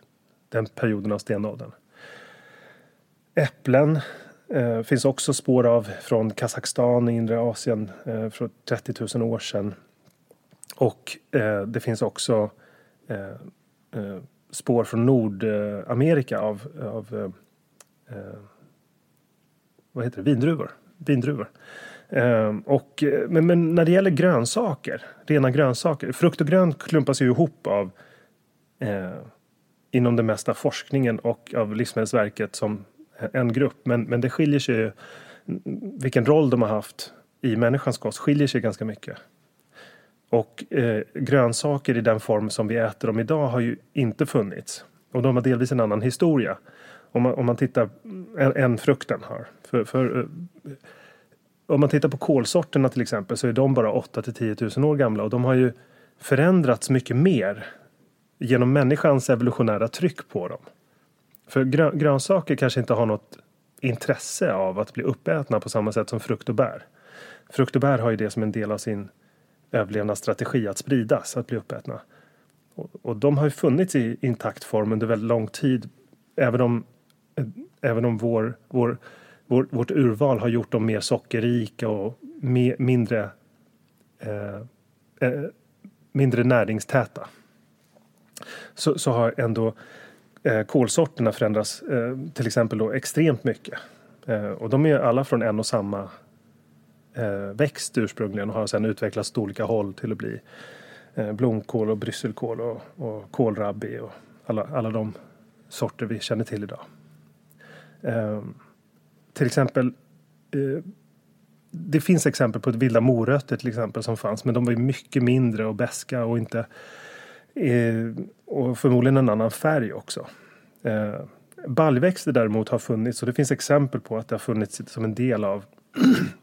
den 0.48 0.66
perioden 0.66 1.12
av 1.12 1.18
stenåldern. 1.18 1.72
Äpplen 3.34 3.98
eh, 4.48 4.82
finns 4.82 5.04
också 5.04 5.34
spår 5.34 5.66
av 5.66 5.82
från 5.82 6.30
Kazakstan 6.30 7.08
i 7.08 7.16
inre 7.16 7.40
Asien 7.40 7.90
eh, 8.04 8.30
för 8.30 8.50
30 8.68 9.18
000 9.18 9.32
år 9.32 9.38
sedan. 9.38 9.74
Och 10.76 11.18
eh, 11.30 11.62
det 11.62 11.80
finns 11.80 12.02
också 12.02 12.50
eh, 13.08 13.30
eh, 14.00 14.18
spår 14.50 14.84
från 14.84 15.06
Nordamerika 15.06 16.40
av, 16.40 16.68
av 16.82 17.06
eh, 17.14 18.16
eh 18.16 18.34
vad 19.92 20.04
heter 20.04 20.16
det? 20.16 20.30
vindruvor. 20.30 20.70
vindruvor. 20.96 21.50
Eh, 22.08 22.56
och, 22.64 23.04
men, 23.28 23.46
men 23.46 23.74
när 23.74 23.84
det 23.84 23.90
gäller 23.90 24.10
grönsaker, 24.10 25.02
rena 25.26 25.50
grönsaker, 25.50 26.12
frukt 26.12 26.40
och 26.40 26.46
grönt 26.46 26.82
klumpas 26.82 27.22
ju 27.22 27.26
ihop 27.26 27.66
av 27.66 27.90
eh, 28.78 29.10
inom 29.90 30.16
det 30.16 30.22
mesta 30.22 30.54
forskningen 30.54 31.18
och 31.18 31.54
av 31.56 31.76
Livsmedelsverket 31.76 32.56
som 32.56 32.84
en 33.32 33.52
grupp. 33.52 33.76
Men, 33.84 34.02
men 34.02 34.20
det 34.20 34.30
skiljer 34.30 34.60
sig 34.60 34.74
ju, 34.74 34.92
vilken 36.00 36.24
roll 36.24 36.50
de 36.50 36.62
har 36.62 36.68
haft 36.68 37.12
i 37.42 37.56
människans 37.56 37.98
kost 37.98 38.18
skiljer 38.18 38.46
sig 38.46 38.60
ganska 38.60 38.84
mycket. 38.84 39.16
Och 40.30 40.72
eh, 40.72 41.02
grönsaker 41.14 41.96
i 41.96 42.00
den 42.00 42.20
form 42.20 42.50
som 42.50 42.68
vi 42.68 42.76
äter 42.76 43.08
dem 43.08 43.20
idag 43.20 43.46
har 43.46 43.60
ju 43.60 43.76
inte 43.92 44.26
funnits. 44.26 44.84
Och 45.12 45.22
de 45.22 45.36
har 45.36 45.42
delvis 45.42 45.72
en 45.72 45.80
annan 45.80 46.02
historia. 46.02 46.58
Om 47.12 47.22
man, 47.22 47.34
om 47.34 47.46
man 47.46 47.56
tittar, 47.56 47.88
en, 48.38 48.56
en 48.56 48.78
frukten 48.78 49.20
har. 49.22 49.46
För, 49.72 49.84
för, 49.84 50.18
eh, 50.18 50.72
om 51.66 51.80
man 51.80 51.88
tittar 51.88 52.08
på 52.08 52.16
kolsorterna 52.16 52.88
till 52.88 53.02
exempel 53.02 53.36
så 53.36 53.48
är 53.48 53.52
de 53.52 53.74
bara 53.74 53.92
8 53.92 54.22
till 54.22 54.34
10 54.34 54.56
000 54.76 54.84
år 54.84 54.96
gamla 54.96 55.22
och 55.22 55.30
de 55.30 55.44
har 55.44 55.54
ju 55.54 55.72
förändrats 56.18 56.90
mycket 56.90 57.16
mer 57.16 57.66
genom 58.38 58.72
människans 58.72 59.30
evolutionära 59.30 59.88
tryck 59.88 60.28
på 60.28 60.48
dem. 60.48 60.58
För 61.48 61.64
grön, 61.64 61.98
grönsaker 61.98 62.56
kanske 62.56 62.80
inte 62.80 62.94
har 62.94 63.06
något 63.06 63.38
intresse 63.80 64.52
av 64.52 64.78
att 64.78 64.92
bli 64.92 65.02
uppätna 65.02 65.60
på 65.60 65.68
samma 65.68 65.92
sätt 65.92 66.08
som 66.08 66.20
frukt 66.20 66.48
och 66.48 66.54
bär. 66.54 66.86
Frukt 67.50 67.74
och 67.74 67.80
bär 67.80 67.98
har 67.98 68.10
ju 68.10 68.16
det 68.16 68.30
som 68.30 68.42
en 68.42 68.52
del 68.52 68.72
av 68.72 68.78
sin 68.78 69.08
överlevnadsstrategi 69.70 70.68
att 70.68 70.78
spridas, 70.78 71.36
att 71.36 71.46
bli 71.46 71.56
uppätna. 71.56 72.00
Och, 72.74 72.90
och 73.02 73.16
de 73.16 73.38
har 73.38 73.44
ju 73.44 73.50
funnits 73.50 73.94
i 73.94 74.16
intakt 74.20 74.64
form 74.64 74.92
under 74.92 75.06
väldigt 75.06 75.28
lång 75.28 75.48
tid. 75.48 75.88
Även 76.36 76.60
om, 76.60 76.84
eh, 77.34 77.44
även 77.80 78.04
om 78.04 78.18
vår, 78.18 78.54
vår, 78.68 78.98
vår, 79.52 79.66
vårt 79.70 79.90
urval 79.90 80.38
har 80.38 80.48
gjort 80.48 80.72
dem 80.72 80.86
mer 80.86 81.00
sockerrika 81.00 81.88
och 81.88 82.18
me, 82.40 82.74
mindre, 82.78 83.30
eh, 84.18 84.56
eh, 85.20 85.42
mindre 86.12 86.44
näringstäta. 86.44 87.28
Så, 88.74 88.98
så 88.98 89.10
har 89.10 89.34
ändå 89.36 89.74
eh, 90.42 90.62
kolsorterna 90.62 91.32
förändrats 91.32 91.82
eh, 91.82 92.18
till 92.34 92.46
exempel 92.46 92.78
då 92.78 92.92
extremt 92.92 93.44
mycket. 93.44 93.78
Eh, 94.26 94.50
och 94.50 94.70
de 94.70 94.86
är 94.86 94.98
alla 94.98 95.24
från 95.24 95.42
en 95.42 95.58
och 95.58 95.66
samma 95.66 96.08
eh, 97.14 97.54
växt 97.54 97.98
ursprungligen 97.98 98.50
och 98.50 98.56
har 98.56 98.66
sedan 98.66 98.84
utvecklats 98.84 99.30
åt 99.30 99.38
olika 99.38 99.64
håll 99.64 99.94
till 99.94 100.12
att 100.12 100.18
bli 100.18 100.40
eh, 101.14 101.32
blomkål 101.32 101.90
och 101.90 101.96
brysselkål 101.96 102.60
och, 102.60 102.80
och 102.96 103.30
kålrabbi 103.30 103.98
och 103.98 104.12
alla, 104.46 104.68
alla 104.72 104.90
de 104.90 105.12
sorter 105.68 106.06
vi 106.06 106.20
känner 106.20 106.44
till 106.44 106.62
idag. 106.62 106.80
Eh, 108.02 108.42
till 109.32 109.46
exempel 109.46 109.86
eh, 110.50 110.84
det 111.70 112.00
finns 112.00 112.26
exempel 112.26 112.62
på 112.62 112.70
vilda 112.70 113.00
morötter 113.00 113.56
till 113.56 113.68
exempel 113.68 114.02
som 114.02 114.16
fanns 114.16 114.44
men 114.44 114.54
de 114.54 114.64
var 114.64 114.72
ju 114.72 114.78
mycket 114.78 115.22
mindre 115.22 115.66
och 115.66 115.74
beska 115.74 116.24
och 116.24 116.38
inte 116.38 116.58
eh, 117.54 118.24
och 118.44 118.78
förmodligen 118.78 119.16
en 119.16 119.28
annan 119.28 119.50
färg 119.50 119.92
också. 119.92 120.26
Eh, 120.82 121.20
baljväxter 121.66 122.32
däremot 122.32 122.68
har 122.68 122.78
funnits 122.78 123.22
och 123.22 123.26
det 123.26 123.32
finns 123.32 123.52
exempel 123.52 124.00
på 124.00 124.18
att 124.18 124.28
det 124.28 124.34
har 124.34 124.40
funnits 124.40 124.82
som 124.86 125.04
en 125.04 125.14
del 125.14 125.44
av 125.44 125.64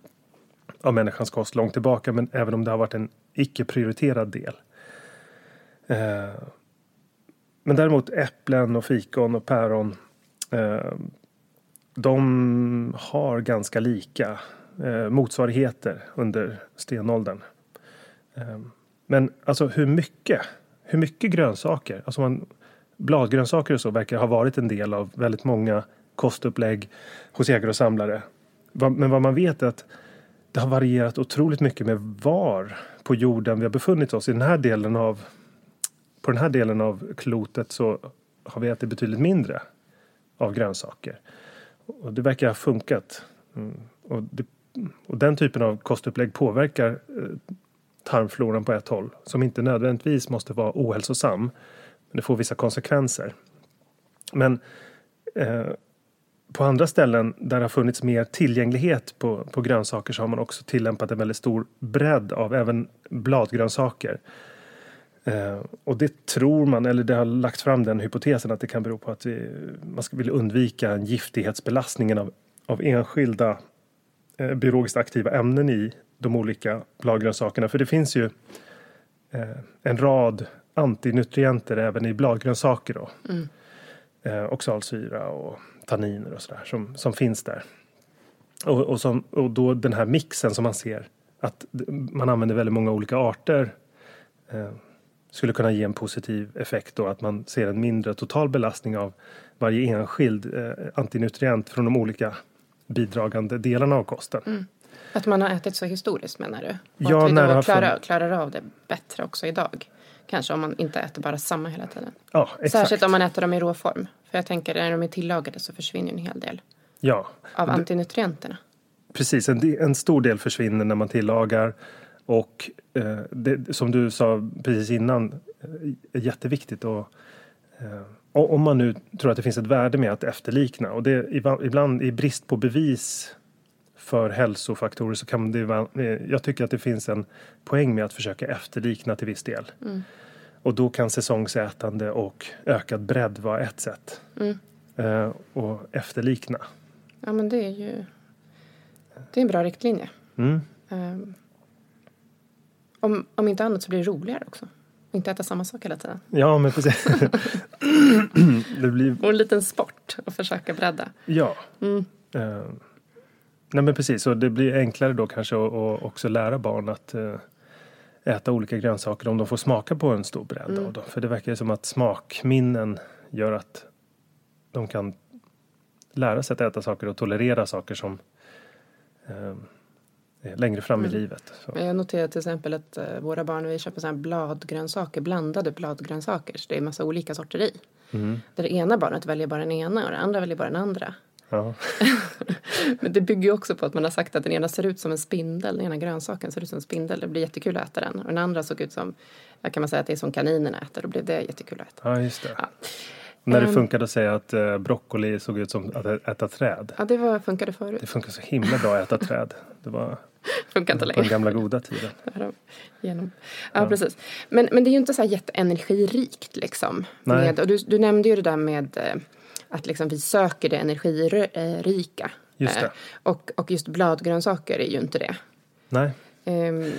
av 0.82 0.94
människans 0.94 1.30
kost 1.30 1.56
långt 1.56 1.74
tillbaka 1.74 2.14
men 2.14 2.30
även 2.32 2.54
om 2.54 2.66
det 2.66 2.72
har 2.72 2.78
varit 2.78 2.94
en 2.94 3.10
icke 3.34 3.66
prioriterad 3.66 4.28
del. 4.28 4.54
Eh, 5.88 6.44
men 7.64 7.76
däremot 7.76 8.10
äpplen 8.10 8.76
och 8.76 8.86
fikon 8.86 9.36
och 9.36 9.46
päron 9.46 9.96
eh, 10.52 10.94
de 12.02 12.96
har 12.98 13.42
ganska 13.42 13.80
lika 13.80 14.40
eh, 14.84 15.10
motsvarigheter 15.10 16.04
under 16.16 16.58
stenåldern. 16.76 17.42
Eh, 18.34 18.60
men 19.08 19.32
alltså 19.46 19.68
hur 19.68 19.86
mycket, 19.86 20.42
hur 20.84 21.00
mycket 21.00 21.32
grönsaker, 21.32 22.02
alltså 22.06 22.22
man, 22.22 22.46
bladgrönsaker 22.98 23.74
och 23.74 23.82
så 23.82 23.92
verkar 23.92 24.18
ha 24.18 24.26
varit 24.26 24.58
en 24.58 24.68
del 24.68 24.94
av 24.94 25.12
väldigt 25.16 25.44
många 25.44 25.84
kostupplägg 26.16 26.90
hos 27.32 27.50
jägare 27.50 27.70
och 27.70 27.76
samlare. 27.76 28.22
Men 28.72 29.10
vad 29.10 29.22
man 29.22 29.36
vet 29.36 29.62
är 29.62 29.68
att 29.68 29.86
det 30.52 30.60
har 30.60 30.68
varierat 30.68 31.18
otroligt 31.18 31.60
mycket 31.60 31.88
med 31.88 32.00
var 32.00 32.78
på 33.04 33.16
jorden 33.16 33.60
vi 33.60 33.66
har 33.66 33.70
befunnit 33.70 34.14
oss. 34.14 34.30
I 34.30 34.32
den 34.32 34.42
här 34.42 34.58
delen 34.58 34.96
av, 34.96 35.22
på 36.22 36.32
den 36.32 36.42
här 36.42 36.50
delen 36.50 36.82
av 36.82 37.14
klotet 37.18 37.72
så 37.72 38.00
har 38.44 38.62
vi 38.62 38.70
ätit 38.70 38.90
betydligt 38.90 39.20
mindre 39.20 39.62
av 40.38 40.54
grönsaker. 40.54 41.20
Och 41.90 42.14
det 42.14 42.22
verkar 42.22 42.48
ha 42.48 42.54
funkat. 42.54 43.22
Mm. 43.56 43.80
Och, 44.02 44.24
det, 44.24 44.46
och, 45.08 45.18
den 45.18 45.36
typen 45.36 45.62
av 45.62 45.78
kostupplägg 45.78 46.34
påverkar 46.34 46.90
eh, 46.90 47.56
tarmfloran 48.04 48.66
på 48.66 48.74
ett 48.74 48.88
håll 48.88 49.10
som 49.24 49.44
inte 49.44 49.62
nödvändigtvis 49.62 50.30
måste 50.30 50.54
vara 50.54 50.72
ohälsosam. 50.76 51.42
Men 52.12 52.18
det 52.18 52.22
får 52.22 52.38
vissa 52.38 52.56
konsekvenser. 52.56 53.34
Men 54.34 54.60
eh, 55.36 55.66
på 56.54 56.64
andra 56.64 56.88
ställen 56.88 57.34
där 57.38 57.58
det 57.58 57.64
har 57.64 57.70
funnits 57.70 58.04
mer 58.04 58.24
tillgänglighet 58.24 59.16
på, 59.20 59.44
på 59.52 59.62
grönsaker 59.62 60.14
så 60.14 60.24
har 60.24 60.28
man 60.28 60.40
också 60.40 60.64
tillämpat 60.64 61.12
en 61.12 61.18
väldigt 61.18 61.38
stor 61.38 61.66
bredd 61.80 62.34
av 62.34 62.56
även 62.56 62.88
bladgrönsaker. 63.10 64.20
Eh, 65.30 65.60
och 65.84 65.98
det 65.98 66.26
tror 66.26 66.66
man, 66.66 66.86
eller 66.86 67.04
det 67.04 67.16
har 67.16 67.26
lagt 67.26 67.62
fram 67.62 67.84
den 67.84 68.00
hypotesen 68.00 68.52
att 68.52 68.60
det 68.60 68.68
kan 68.68 68.84
bero 68.84 68.98
på 68.98 69.12
att 69.12 69.26
vi, 69.26 69.50
man 69.96 70.04
vilja 70.12 70.34
undvika 70.34 70.92
en 70.92 71.06
giftighetsbelastningen 71.06 72.18
av, 72.18 72.34
av 72.66 72.82
enskilda 72.82 73.58
eh, 74.38 74.54
biologiskt 74.54 74.98
aktiva 74.98 75.32
ämnen 75.32 75.70
i 75.70 75.92
de 76.18 76.36
olika 76.36 76.82
bladgrönsakerna. 77.02 77.68
För 77.68 77.78
det 77.78 77.86
finns 77.86 78.16
ju 78.16 78.30
eh, 79.32 79.58
en 79.84 79.98
rad 79.98 80.46
antinutrienter 80.74 81.78
även 81.78 82.06
i 82.06 82.14
bladgrönsaker. 82.14 82.94
Då. 82.94 83.10
Mm. 83.30 83.50
Eh, 84.24 84.54
oxalsyra 84.54 85.30
och 85.30 85.60
tanniner 85.86 86.34
och 86.34 86.42
sådär 86.42 86.62
som, 86.66 86.96
som 86.96 87.14
finns 87.14 87.44
där. 87.44 87.64
Och, 88.66 88.82
och, 88.82 89.02
som, 89.02 89.24
och 89.30 89.52
då 89.52 89.74
den 89.74 89.94
här 89.94 90.06
mixen 90.06 90.52
som 90.52 90.64
man 90.64 90.74
ser 90.74 91.08
att 91.40 91.66
man 92.12 92.30
använder 92.30 92.56
väldigt 92.56 92.74
många 92.74 92.92
olika 92.92 93.18
arter 93.18 93.74
eh, 94.50 94.70
skulle 95.32 95.54
kunna 95.54 95.72
ge 95.72 95.84
en 95.84 95.94
positiv 95.94 96.58
effekt 96.58 96.96
då 96.96 97.08
att 97.08 97.22
man 97.22 97.46
ser 97.48 97.68
en 97.68 97.80
mindre 97.82 98.14
total 98.14 98.50
belastning 98.50 98.98
av 98.98 99.14
varje 99.58 99.98
enskild 99.98 100.54
eh, 100.54 100.72
antinutrient 100.96 101.70
från 101.70 101.86
de 101.86 101.98
olika 101.98 102.36
bidragande 102.88 103.58
delarna 103.58 103.96
av 103.96 104.04
kosten. 104.04 104.42
Mm. 104.46 104.66
Att 105.14 105.26
man 105.26 105.42
har 105.42 105.50
ätit 105.50 105.76
så 105.76 105.86
historiskt 105.86 106.40
menar 106.40 106.62
du? 106.62 106.70
Och 107.06 107.12
ja, 107.12 107.26
att 107.26 107.32
vi 107.32 107.54
då 107.56 107.62
klarar, 107.62 108.00
klarar 108.00 108.32
av 108.32 108.52
det 108.52 108.62
bättre 108.88 109.24
också 109.24 109.48
idag? 109.48 109.90
Kanske 110.28 110.54
om 110.54 110.60
man 110.60 110.76
inte 110.78 111.00
äter 111.00 111.22
bara 111.22 111.38
samma 111.38 111.70
hela 111.70 111.88
tiden. 111.88 112.12
Ja, 112.32 112.50
exakt. 112.54 112.72
Särskilt 112.72 113.04
om 113.04 113.12
man 113.12 113.22
äter 113.22 113.42
dem 113.42 113.54
i 113.54 113.60
råform. 113.60 114.08
För 114.32 114.38
jag 114.38 114.46
tänker 114.46 114.74
när 114.74 114.92
de 114.92 115.04
är 115.04 115.08
tillagade 115.08 115.60
så 115.60 115.74
försvinner 115.74 116.12
en 116.12 116.18
hel 116.18 116.40
del. 116.40 116.62
Ja. 117.00 117.28
Av 117.56 117.70
antinutrienterna. 117.70 118.58
Precis, 119.14 119.50
en, 119.50 119.82
en 119.82 119.96
stor 119.96 120.22
del 120.22 120.38
försvinner 120.38 120.86
när 120.86 120.96
man 120.96 121.08
tillagar. 121.08 121.74
Och 122.30 122.72
eh, 122.94 123.20
det, 123.32 123.74
som 123.76 123.92
du 123.92 124.12
sa 124.12 124.50
precis 124.64 124.92
innan, 124.92 125.34
eh, 125.62 125.70
är 126.14 126.20
jätteviktigt. 126.20 126.86
Och, 126.86 127.08
eh, 127.80 128.02
om 128.32 128.62
man 128.62 128.78
nu 128.78 128.96
tror 129.20 129.32
att 129.32 129.38
det 129.38 129.44
finns 129.44 129.58
ett 129.58 129.68
värde 129.68 129.98
med 129.98 130.12
att 130.12 130.24
efterlikna. 130.24 130.92
Och 130.92 131.04
det, 131.04 131.28
ibland 131.62 132.02
i 132.02 132.12
brist 132.12 132.48
på 132.48 132.58
bevis 132.58 133.36
för 133.96 134.30
hälsofaktorer 134.30 135.14
så 135.14 135.26
kan 135.26 135.52
det 135.52 135.60
eh, 135.60 136.04
jag 136.32 136.44
tycker 136.44 136.64
att 136.64 136.72
det 136.72 136.78
finns 136.78 137.10
en 137.10 137.26
poäng 137.66 137.96
med 137.96 138.06
att 138.06 138.14
försöka 138.14 138.48
efterlikna 138.48 139.16
till 139.16 139.28
viss 139.28 139.44
del. 139.44 139.72
Mm. 139.82 140.02
Och 140.64 140.74
då 140.74 140.90
kan 140.90 141.10
säsongsätande 141.10 142.12
och 142.12 142.46
ökad 142.66 143.02
bredd 143.02 143.40
vara 143.40 143.60
ett 143.60 143.80
sätt. 143.80 144.22
Mm. 144.40 144.60
Eh, 144.96 145.32
och 145.54 145.82
efterlikna. 145.92 146.60
Ja 147.22 147.34
men 147.34 147.50
det 147.50 147.66
är 147.66 147.70
ju 147.70 148.06
det 149.34 149.40
är 149.40 149.42
en 149.42 149.48
bra 149.48 149.64
riktlinje. 149.64 150.10
Mm. 150.38 150.62
Um, 150.90 151.34
om, 153.00 153.26
om 153.36 153.48
inte 153.48 153.66
annat 153.66 153.84
så 153.84 153.90
blir 153.90 154.00
det 154.00 154.06
roligare 154.06 154.44
också. 154.48 154.68
Och 155.10 155.16
inte 155.16 155.32
äta 155.32 155.44
samma 155.44 155.64
sak 155.64 155.86
hela 155.86 155.98
tiden. 155.98 156.20
Ja 156.30 156.58
men 156.58 156.72
precis. 156.72 157.04
det 158.82 158.88
blir... 158.88 159.18
Och 159.24 159.30
en 159.30 159.38
liten 159.38 159.62
sport 159.62 160.18
att 160.26 160.36
försöka 160.36 160.74
bredda. 160.74 161.10
Ja. 161.26 161.56
Mm. 161.82 162.06
Uh, 162.36 162.72
nej 163.74 163.84
men 163.84 163.96
precis, 163.96 164.28
och 164.28 164.38
det 164.38 164.50
blir 164.50 164.76
enklare 164.76 165.14
då 165.14 165.28
kanske 165.28 165.56
att, 165.56 165.74
att 165.74 166.04
också 166.04 166.28
lära 166.28 166.60
barn 166.60 166.90
att 166.90 167.16
uh, 167.16 167.36
äta 168.24 168.52
olika 168.52 168.78
grönsaker 168.78 169.28
om 169.28 169.38
de 169.38 169.48
får 169.48 169.58
smaka 169.58 169.96
på 169.96 170.08
en 170.08 170.24
stor 170.24 170.44
bredd 170.44 170.70
mm. 170.70 170.86
av 170.86 170.94
dem. 170.94 171.04
För 171.08 171.22
det 171.22 171.28
verkar 171.28 171.56
som 171.56 171.70
att 171.70 171.86
smakminnen 171.86 173.00
gör 173.30 173.52
att 173.52 173.86
de 174.72 174.88
kan 174.88 175.14
lära 176.14 176.44
sig 176.44 176.54
att 176.54 176.62
äta 176.62 176.82
saker 176.82 177.08
och 177.08 177.18
tolerera 177.18 177.66
saker 177.66 177.96
som 177.96 178.20
eh, 179.28 179.56
längre 180.42 180.82
fram 180.82 181.00
mm. 181.00 181.12
i 181.12 181.20
livet. 181.20 181.54
Så. 181.66 181.72
Jag 181.76 181.96
noterar 181.96 182.28
till 182.28 182.40
exempel 182.40 182.74
att 182.74 182.98
uh, 182.98 183.20
våra 183.20 183.44
barn, 183.44 183.68
vi 183.68 183.80
köper 183.80 184.02
såna 184.02 184.14
bladgrönsaker, 184.14 185.22
blandade 185.22 185.72
bladgrönsaker. 185.72 186.58
Så 186.58 186.66
det 186.70 186.78
är 186.78 186.82
massa 186.82 187.04
olika 187.04 187.36
sorter 187.36 187.62
i. 187.62 187.72
Mm. 188.12 188.42
Där 188.56 188.64
det 188.64 188.74
ena 188.74 188.98
barnet 188.98 189.26
väljer 189.26 189.48
bara 189.48 189.60
den 189.60 189.72
ena 189.72 190.06
och 190.06 190.12
det 190.12 190.18
andra 190.18 190.40
väljer 190.40 190.58
bara 190.58 190.70
den 190.70 190.82
andra. 190.82 191.14
Ja. 191.50 191.74
Men 193.02 193.14
det 193.14 193.22
bygger 193.22 193.44
ju 193.44 193.52
också 193.52 193.76
på 193.76 193.86
att 193.86 193.94
man 193.94 194.04
har 194.04 194.12
sagt 194.12 194.36
att 194.36 194.44
den 194.44 194.52
ena 194.52 194.68
ser 194.68 194.86
ut 194.86 195.00
som 195.00 195.12
en 195.12 195.18
spindel, 195.18 195.78
den 195.78 195.86
ena 195.86 195.98
grönsaken 195.98 196.52
ser 196.52 196.62
ut 196.62 196.70
som 196.70 196.76
en 196.76 196.82
spindel. 196.82 197.20
Det 197.20 197.28
blir 197.28 197.42
jättekul 197.42 197.78
att 197.78 197.90
äta 197.90 198.02
den. 198.02 198.20
Och 198.20 198.28
den 198.28 198.38
andra 198.38 198.64
såg 198.64 198.82
ut 198.82 198.92
som, 198.92 199.14
kan 199.72 199.82
man 199.82 199.88
säga 199.88 200.00
att 200.00 200.08
det 200.08 200.14
är 200.14 200.18
som 200.18 200.32
kaninerna 200.32 200.78
äter. 200.80 201.02
Då 201.02 201.08
blev 201.08 201.26
det 201.26 201.42
jättekul 201.42 201.82
att 201.82 201.88
äta. 201.88 202.10
Ja, 202.10 202.22
just 202.22 202.44
det. 202.44 202.50
Ja. 202.58 202.70
När 203.44 203.62
det 203.62 203.68
ehm. 203.68 203.74
funkade 203.74 204.04
att 204.04 204.12
säga 204.12 204.36
att 204.36 204.54
eh, 204.54 204.78
broccoli 204.78 205.40
såg 205.40 205.60
ut 205.60 205.72
som 205.72 205.92
att 205.96 206.28
äta 206.28 206.48
träd. 206.48 206.92
Ja, 206.98 207.06
det 207.06 207.18
var, 207.18 207.40
funkade 207.40 207.74
förut. 207.74 208.02
Det 208.02 208.08
funkar 208.08 208.32
så 208.32 208.42
himla 208.42 208.78
bra 208.78 208.96
att 208.96 209.12
äta 209.12 209.26
träd. 209.26 209.54
Det 209.84 209.90
var 209.90 210.18
Funkar 210.74 210.94
inte 210.94 211.06
längre. 211.06 211.16
På 211.16 211.22
den 211.22 211.30
gamla 211.30 211.52
goda 211.52 211.80
tiden. 211.80 212.10
Genom. 213.02 213.32
Ja, 213.74 213.82
ja, 213.82 213.88
precis. 213.90 214.18
Men, 214.50 214.70
men 214.72 214.84
det 214.84 214.90
är 214.90 214.92
ju 214.92 214.98
inte 214.98 215.14
så 215.14 215.22
här 215.22 215.30
jätteenergirikt 215.30 216.56
liksom. 216.56 217.06
Nej. 217.24 217.38
Med, 217.38 217.60
och 217.60 217.68
du, 217.68 217.78
du 217.78 218.00
nämnde 218.00 218.30
ju 218.30 218.36
det 218.36 218.42
där 218.42 218.58
med 218.58 218.98
eh, 218.98 219.22
att 219.70 219.86
liksom 219.86 220.08
vi 220.08 220.20
söker 220.20 220.70
det 220.70 220.78
energirika. 220.78 222.32
Just 222.58 222.80
det. 222.80 222.86
Eh, 222.86 222.92
och, 223.24 223.52
och 223.56 223.72
just 223.72 223.88
bladgrönsaker 223.88 224.80
är 224.80 224.90
ju 224.90 225.00
inte 225.00 225.20
det. 225.20 225.36
Nej. 225.90 226.12
Um, 226.46 226.92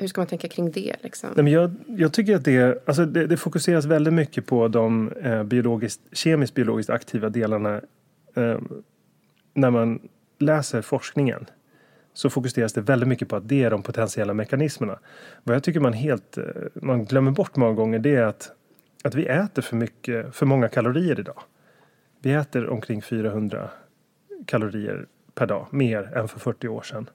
hur 0.00 0.08
ska 0.08 0.20
man 0.20 0.28
tänka 0.28 0.48
kring 0.48 0.70
det? 0.70 0.96
Liksom? 1.02 1.30
Nej, 1.36 1.44
men 1.44 1.52
jag, 1.52 1.74
jag 1.86 2.12
tycker 2.12 2.36
att 2.36 2.44
det, 2.44 2.88
alltså 2.88 3.04
det, 3.04 3.26
det 3.26 3.36
fokuseras 3.36 3.84
väldigt 3.84 4.14
mycket 4.14 4.46
på 4.46 4.68
de 4.68 5.12
eh, 5.12 5.42
biologiskt, 5.42 6.00
kemiskt 6.12 6.54
biologiskt 6.54 6.90
aktiva 6.90 7.28
delarna 7.28 7.80
eh, 8.34 8.58
när 9.54 9.70
man 9.70 10.08
läser 10.38 10.82
forskningen 10.82 11.46
så 12.12 12.30
fokuseras 12.30 12.72
det 12.72 12.80
väldigt 12.80 13.08
mycket 13.08 13.28
på 13.28 13.36
att 13.36 13.48
det 13.48 13.62
är 13.62 13.70
de 13.70 13.82
potentiella 13.82 14.34
mekanismerna. 14.34 14.98
Vad 15.42 15.56
jag 15.56 15.62
tycker 15.62 15.80
man 15.80 15.92
helt 15.92 16.38
eh, 16.38 16.44
man 16.74 17.04
glömmer 17.04 17.30
bort 17.30 17.56
många 17.56 17.72
gånger 17.72 17.98
det 17.98 18.14
är 18.14 18.24
att, 18.24 18.50
att 19.04 19.14
vi 19.14 19.26
äter 19.26 19.62
för 19.62 19.76
mycket, 19.76 20.34
för 20.34 20.46
många 20.46 20.68
kalorier 20.68 21.20
idag. 21.20 21.42
Vi 22.22 22.32
äter 22.32 22.68
omkring 22.68 23.02
400 23.02 23.70
kalorier 24.46 25.06
per 25.34 25.46
dag, 25.46 25.66
mer 25.70 26.16
än 26.16 26.28
för 26.28 26.38
40 26.38 26.68
år 26.68 26.82
sedan. 26.82 27.10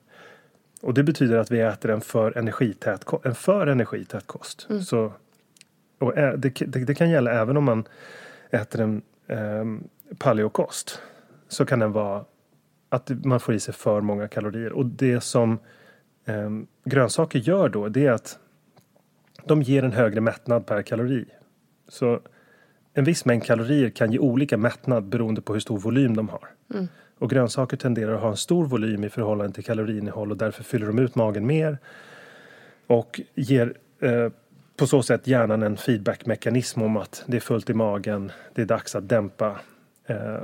Och 0.85 0.93
det 0.93 1.03
betyder 1.03 1.37
att 1.37 1.51
vi 1.51 1.61
äter 1.61 1.91
en 1.91 2.01
för 2.01 2.37
energität, 2.37 3.05
en 3.23 3.35
för 3.35 3.67
energität 3.67 4.27
kost. 4.27 4.67
Så, 4.81 5.13
och 5.99 6.15
det, 6.15 6.37
det, 6.37 6.85
det 6.85 6.95
kan 6.95 7.09
gälla 7.09 7.31
även 7.31 7.57
om 7.57 7.63
man 7.63 7.87
äter 8.49 8.81
en 8.81 9.01
eh, 9.27 9.65
paleokost. 10.17 11.01
Så 11.47 11.65
kan 11.65 11.79
den 11.79 11.91
vara 11.91 12.25
att 12.89 13.11
man 13.25 13.39
får 13.39 13.55
i 13.55 13.59
sig 13.59 13.73
för 13.73 14.01
många 14.01 14.27
kalorier. 14.27 14.71
Och 14.73 14.85
det 14.85 15.21
som 15.21 15.59
eh, 16.25 16.49
grönsaker 16.83 17.39
gör 17.39 17.69
då 17.69 17.89
det 17.89 18.05
är 18.05 18.11
att 18.11 18.39
de 19.45 19.61
ger 19.61 19.83
en 19.83 19.93
högre 19.93 20.21
mättnad 20.21 20.65
per 20.65 20.81
kalori. 20.81 21.25
Så 21.87 22.19
en 22.93 23.03
viss 23.03 23.25
mängd 23.25 23.43
kalorier 23.43 23.89
kan 23.89 24.11
ge 24.11 24.19
olika 24.19 24.57
mättnad 24.57 25.03
beroende 25.03 25.41
på 25.41 25.53
hur 25.53 25.59
stor 25.59 25.79
volym 25.79 26.15
de 26.15 26.29
har. 26.29 26.49
Och 27.19 27.29
grönsaker 27.29 27.77
tenderar 27.77 28.13
att 28.13 28.21
ha 28.21 28.29
en 28.29 28.37
stor 28.37 28.65
volym 28.65 29.03
i 29.03 29.09
förhållande 29.09 29.53
till 29.53 29.63
kaloriinnehåll 29.63 30.31
och 30.31 30.37
därför 30.37 30.63
fyller 30.63 30.87
de 30.87 30.99
ut 30.99 31.15
magen 31.15 31.45
mer. 31.45 31.77
Och 32.87 33.21
ger 33.35 33.73
eh, 33.99 34.29
på 34.77 34.87
så 34.87 35.03
sätt 35.03 35.27
hjärnan 35.27 35.63
en 35.63 35.77
feedbackmekanism 35.77 36.81
om 36.81 36.97
att 36.97 37.23
det 37.27 37.37
är 37.37 37.41
fullt 37.41 37.69
i 37.69 37.73
magen, 37.73 38.31
det 38.53 38.61
är 38.61 38.65
dags 38.65 38.95
att 38.95 39.09
dämpa 39.09 39.59
eh, 40.05 40.41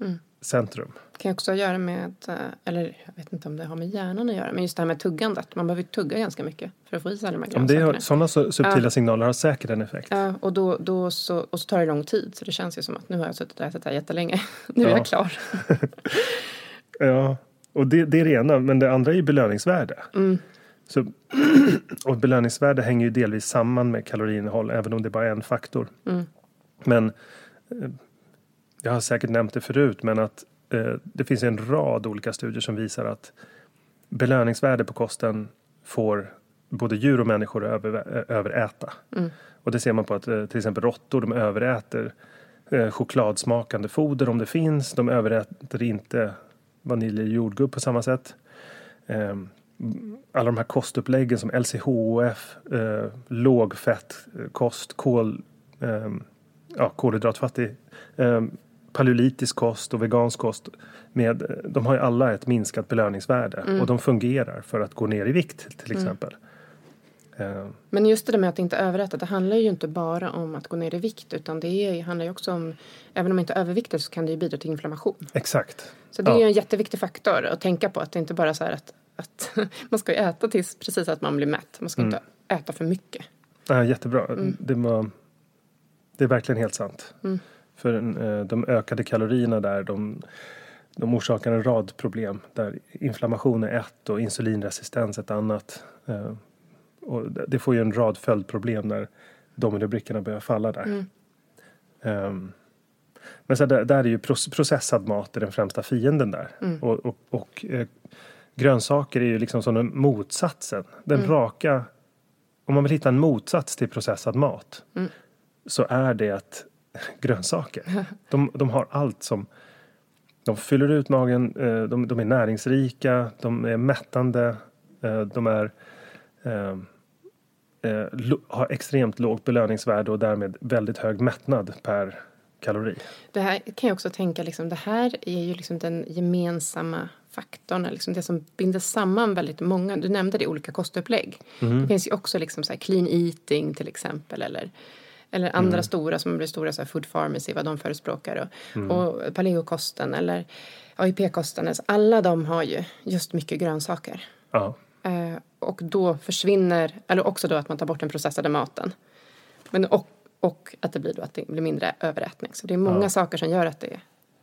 mm 0.00 0.18
hungercentrum. 0.42 0.92
Det 1.12 1.18
kan 1.22 1.32
också 1.32 1.50
ha 1.50 1.54
att 1.54 1.60
göra 1.60 1.78
med, 1.78 2.14
eh, 2.28 2.34
eller 2.64 2.96
jag 3.06 3.12
vet 3.16 3.32
inte 3.32 3.48
om 3.48 3.56
det 3.56 3.64
har 3.64 3.76
med 3.76 3.88
hjärnan 3.88 4.30
att 4.30 4.36
göra, 4.36 4.52
men 4.52 4.62
just 4.62 4.76
det 4.76 4.80
här 4.80 4.86
med 4.86 5.00
tuggandet. 5.00 5.54
Man 5.56 5.66
behöver 5.66 5.82
ju 5.82 5.88
tugga 5.88 6.18
ganska 6.18 6.44
mycket 6.44 6.70
för 6.90 6.96
att 6.96 7.02
få 7.02 7.10
i 7.10 7.16
sig 7.16 7.28
alla 7.28 7.38
de 7.38 7.42
här 7.44 7.66
grönsakerna. 7.66 8.00
sådana 8.00 8.26
su- 8.26 8.50
subtila 8.50 8.90
signaler 8.90 9.26
har 9.26 9.32
säkert 9.32 9.70
en 9.70 9.82
effekt. 9.82 10.08
Ja, 10.10 10.34
och, 10.40 10.52
då, 10.52 10.76
då 10.76 11.10
så, 11.10 11.38
och 11.38 11.60
så 11.60 11.66
tar 11.66 11.78
det 11.78 11.86
lång 11.86 12.04
tid. 12.04 12.34
Så 12.34 12.44
det 12.44 12.52
känns 12.52 12.78
ju 12.78 12.82
som 12.82 12.96
att 12.96 13.08
nu 13.08 13.18
har 13.18 13.26
jag 13.26 13.34
suttit 13.34 13.60
och 13.60 13.66
ätit 13.66 13.82
det 13.82 13.88
här 13.88 13.94
jättelänge. 13.94 14.40
Nu 14.68 14.84
är 14.84 14.88
Ja. 14.90 14.96
jag 14.96 15.06
klar. 15.06 15.32
Ja, 16.98 17.36
och 17.72 17.86
det, 17.86 18.04
det 18.04 18.20
är 18.20 18.24
det 18.24 18.30
ena. 18.30 18.58
Men 18.58 18.78
det 18.78 18.92
andra 18.92 19.12
är 19.12 19.16
ju 19.16 19.22
belöningsvärde. 19.22 19.94
Så, 20.88 21.06
och 22.04 22.16
belöningsvärde 22.16 22.82
hänger 22.82 23.06
ju 23.06 23.10
delvis 23.10 23.44
samman 23.46 23.90
med 23.90 24.06
kaloriinnehåll, 24.06 24.70
även 24.70 24.92
om 24.92 25.02
det 25.02 25.10
bara 25.10 25.26
är 25.26 25.30
en 25.30 25.42
faktor. 25.42 25.88
Men 26.84 27.06
eh, 27.70 27.90
jag 28.82 28.92
har 28.92 29.00
säkert 29.00 29.30
nämnt 29.30 29.52
det 29.52 29.60
förut, 29.60 30.02
men 30.02 30.18
att 30.18 30.44
eh, 30.70 30.94
det 31.02 31.24
finns 31.24 31.42
en 31.42 31.68
rad 31.68 32.06
olika 32.06 32.32
studier 32.32 32.60
som 32.60 32.76
visar 32.76 33.04
att 33.04 33.32
belöningsvärde 34.08 34.84
på 34.84 34.92
kosten 34.92 35.48
får 35.84 36.34
både 36.68 36.96
djur 36.96 37.20
och 37.20 37.26
människor 37.26 37.64
att 37.64 37.84
över, 37.84 38.24
överäta. 38.32 38.92
Och 39.62 39.70
det 39.70 39.80
ser 39.80 39.92
man 39.92 40.04
på 40.04 40.14
att 40.14 40.28
eh, 40.28 40.46
till 40.46 40.58
exempel 40.58 40.82
råttor, 40.82 41.20
de 41.20 41.32
överäter 41.32 42.14
eh, 42.70 42.90
chokladsmakande 42.90 43.88
foder 43.88 44.28
om 44.28 44.38
det 44.38 44.46
finns. 44.46 44.92
De 44.92 45.08
överäter 45.08 45.82
inte 45.82 46.32
vanilj 46.82 47.20
eller 47.20 47.30
jordgubb 47.30 47.72
på 47.72 47.80
samma 47.80 48.02
sätt. 48.02 48.34
Ehm, 49.06 49.48
alla 50.32 50.44
de 50.44 50.56
här 50.56 50.64
kostuppläggen 50.64 51.38
som 51.38 51.50
LCHF, 51.50 52.56
eh, 52.72 53.12
lågfettkost, 53.28 54.96
kol, 54.96 55.42
ehm, 55.80 56.22
ja, 56.76 56.88
kolhydratfattig, 56.88 57.76
eh, 58.16 58.42
paleolitisk 58.92 59.56
kost 59.56 59.94
och 59.94 60.02
vegansk 60.02 60.38
kost. 60.38 60.68
Med, 61.12 61.60
de 61.64 61.86
har 61.86 61.94
ju 61.94 62.00
alla 62.00 62.32
ett 62.32 62.46
minskat 62.46 62.88
belöningsvärde 62.88 63.78
och 63.80 63.86
de 63.86 63.98
fungerar 63.98 64.60
för 64.60 64.80
att 64.80 64.94
gå 64.94 65.06
ner 65.06 65.26
i 65.26 65.32
vikt 65.32 65.78
till 65.78 65.92
exempel. 65.92 66.36
Eh, 67.36 67.66
Men 67.90 68.06
just 68.06 68.26
det 68.26 68.32
där 68.32 68.38
med 68.38 68.48
att 68.50 68.58
inte 68.58 68.76
överäta, 68.76 69.16
det 69.16 69.26
handlar 69.26 69.56
ju 69.56 69.68
inte 69.68 69.88
bara 69.88 70.30
om 70.30 70.54
att 70.54 70.68
gå 70.68 70.76
ner 70.76 70.94
i 70.94 70.98
vikt. 70.98 71.32
Utan 71.34 71.60
det 71.60 71.68
är, 71.68 72.02
handlar 72.02 72.24
ju 72.24 72.30
också 72.30 72.52
om, 72.52 72.74
även 73.14 73.32
om 73.32 73.38
inte 73.38 73.54
överviktar 73.54 73.98
så 73.98 74.10
kan 74.10 74.26
det 74.26 74.32
ju 74.32 74.38
bidra 74.38 74.58
till 74.58 74.70
inflammation. 74.70 75.14
exakt. 75.32 75.92
Så 76.10 76.22
det 76.22 76.30
är 76.30 76.34
Ja. 76.34 76.40
ju 76.40 76.44
en 76.46 76.52
jätteviktig 76.52 77.00
faktor 77.00 77.44
att 77.46 77.60
tänka 77.60 77.90
på. 77.90 78.00
Att 78.00 78.12
det 78.12 78.18
inte 78.18 78.34
bara 78.34 78.54
så 78.54 78.64
här 78.64 78.72
att, 78.72 78.92
att 79.16 79.50
man 79.90 79.98
ska 79.98 80.12
ju 80.12 80.18
äta 80.18 80.48
tills 80.48 80.74
precis 80.74 81.08
att 81.08 81.20
man 81.20 81.36
blir 81.36 81.46
mätt. 81.46 81.76
Man 81.80 81.90
ska 81.90 82.02
inte 82.02 82.20
äta 82.48 82.72
för 82.72 82.84
mycket. 82.84 83.24
Ja, 83.68 83.84
jättebra. 83.84 84.26
Det, 84.58 84.74
var, 84.74 85.10
det 86.16 86.24
är 86.24 86.28
verkligen 86.28 86.58
helt 86.60 86.74
sant. 86.74 87.14
För 87.80 87.94
eh, 88.22 88.44
de 88.44 88.64
ökade 88.68 89.04
kalorierna 89.04 89.60
där, 89.60 89.82
de, 89.82 90.22
de 90.96 91.14
orsakar 91.14 91.52
en 91.52 91.62
rad 91.62 91.96
problem. 91.96 92.40
Där 92.54 92.78
inflammation 92.92 93.64
är 93.64 93.78
ett 93.78 94.08
och 94.08 94.20
insulinresistens 94.20 95.18
ett 95.18 95.30
annat. 95.30 95.84
Eh, 96.06 96.32
och 97.02 97.32
det 97.32 97.58
får 97.58 97.74
ju 97.74 97.80
en 97.80 97.92
rad 97.92 98.18
följdproblem 98.18 98.88
när 98.88 99.08
dominobrickorna 99.54 100.20
börjar 100.20 100.40
falla 100.40 100.72
där. 100.72 101.04
Ehm, 102.02 102.52
men 103.46 103.56
så 103.56 103.66
där, 103.66 103.84
där 103.84 103.98
är 103.98 104.04
ju 104.08 104.18
proc- 104.18 104.54
processad 104.54 105.08
mat 105.08 105.32
den 105.32 105.52
främsta 105.52 105.82
fienden 105.82 106.30
där. 106.30 106.48
Och, 106.82 107.06
och, 107.06 107.16
och 107.30 107.64
eh, 107.68 107.86
grönsaker 108.54 109.20
är 109.20 109.24
ju 109.24 109.38
liksom 109.38 109.62
som 109.62 109.74
den 109.74 109.98
motsatsen. 109.98 110.84
Den 111.04 111.20
raka 111.28 111.84
om 112.64 112.74
man 112.74 112.84
vill 112.84 112.92
hitta 112.92 113.08
en 113.08 113.18
motsats 113.18 113.76
till 113.76 113.88
processad 113.88 114.36
mat 114.36 114.84
så 115.66 115.86
är 115.88 116.14
det 116.14 116.66
grönsaker. 117.20 118.04
De, 118.30 118.50
de 118.54 118.70
har 118.70 118.86
allt 118.90 119.22
som 119.22 119.46
de 120.44 120.56
fyller 120.56 120.88
ut 120.88 121.08
magen, 121.08 121.54
eh, 121.56 121.82
de, 121.82 122.08
de 122.08 122.20
är 122.20 122.24
näringsrika, 122.24 123.30
de 123.40 123.64
är 123.64 123.76
mättande, 123.76 124.56
eh, 125.02 125.20
de 125.20 125.46
är 125.46 125.72
eh, 126.42 126.78
har 128.48 128.72
extremt 128.72 129.18
lågt 129.18 129.44
belöningsvärde 129.44 130.10
och 130.10 130.18
därmed 130.18 130.56
väldigt 130.60 130.98
hög 130.98 131.20
mättnad 131.20 131.72
per 131.82 132.20
kalori. 132.60 132.94
Det 133.32 133.40
här 133.40 133.58
kan 133.58 133.88
jag 133.88 133.94
också 133.94 134.10
tänka, 134.10 134.42
liksom, 134.42 134.68
det 134.68 134.76
här 134.76 135.16
är 135.22 135.44
ju 135.44 135.54
liksom 135.54 135.78
den 135.78 136.04
gemensamma 136.08 137.08
faktorn, 137.30 137.82
liksom 137.82 138.14
det 138.14 138.22
som 138.22 138.44
binder 138.56 138.78
samman 138.78 139.34
väldigt 139.34 139.60
många. 139.60 139.96
Du 139.96 140.08
nämnde 140.08 140.38
det, 140.38 140.46
olika 140.46 140.72
kostupplägg. 140.72 141.38
Det 141.60 141.86
finns 141.88 142.06
ju 142.06 142.12
också 142.12 142.38
liksom 142.38 142.64
så 142.64 142.76
clean 142.76 143.08
eating 143.08 143.74
till 143.74 143.88
exempel. 143.88 144.42
Eller, 144.42 144.70
eller 145.30 145.56
andra 145.56 145.82
stora 145.82 146.18
som 146.18 146.36
blir 146.36 146.46
stora, 146.46 146.72
så 146.72 146.82
här 146.82 146.86
food 146.86 147.12
pharmacy, 147.12 147.52
vad 147.52 147.64
de 147.64 147.78
förespråkar. 147.78 148.48
Och, 148.74 148.90
och 148.90 149.34
paleokosten 149.34 150.14
eller 150.14 150.44
AIP-kosten. 150.96 151.68
Alltså 151.68 151.82
alla 151.86 152.22
de 152.22 152.44
har 152.44 152.62
ju 152.62 152.84
just 153.02 153.32
mycket 153.32 153.58
grönsaker. 153.58 154.24
Ja, 154.50 154.74
Eh, 155.02 155.38
och 155.58 155.80
då 155.84 156.16
försvinner, 156.16 156.92
eller 157.06 157.26
också 157.26 157.48
då 157.48 157.54
att 157.54 157.68
man 157.68 157.78
tar 157.78 157.86
bort 157.86 158.00
den 158.00 158.08
processade 158.08 158.48
maten. 158.48 158.92
Men 159.70 159.84
och, 159.84 160.08
och 160.40 160.76
att 160.80 160.92
det 160.92 160.98
blir 161.00 161.14
då 161.14 161.22
att 161.22 161.34
det 161.34 161.46
blir 161.48 161.62
mindre 161.62 161.94
överätning. 162.00 162.50
Så 162.54 162.66
det 162.66 162.74
är 162.74 162.78
många 162.78 163.10
saker 163.10 163.38
som 163.38 163.50
gör 163.50 163.66
att 163.66 163.80
det 163.80 164.00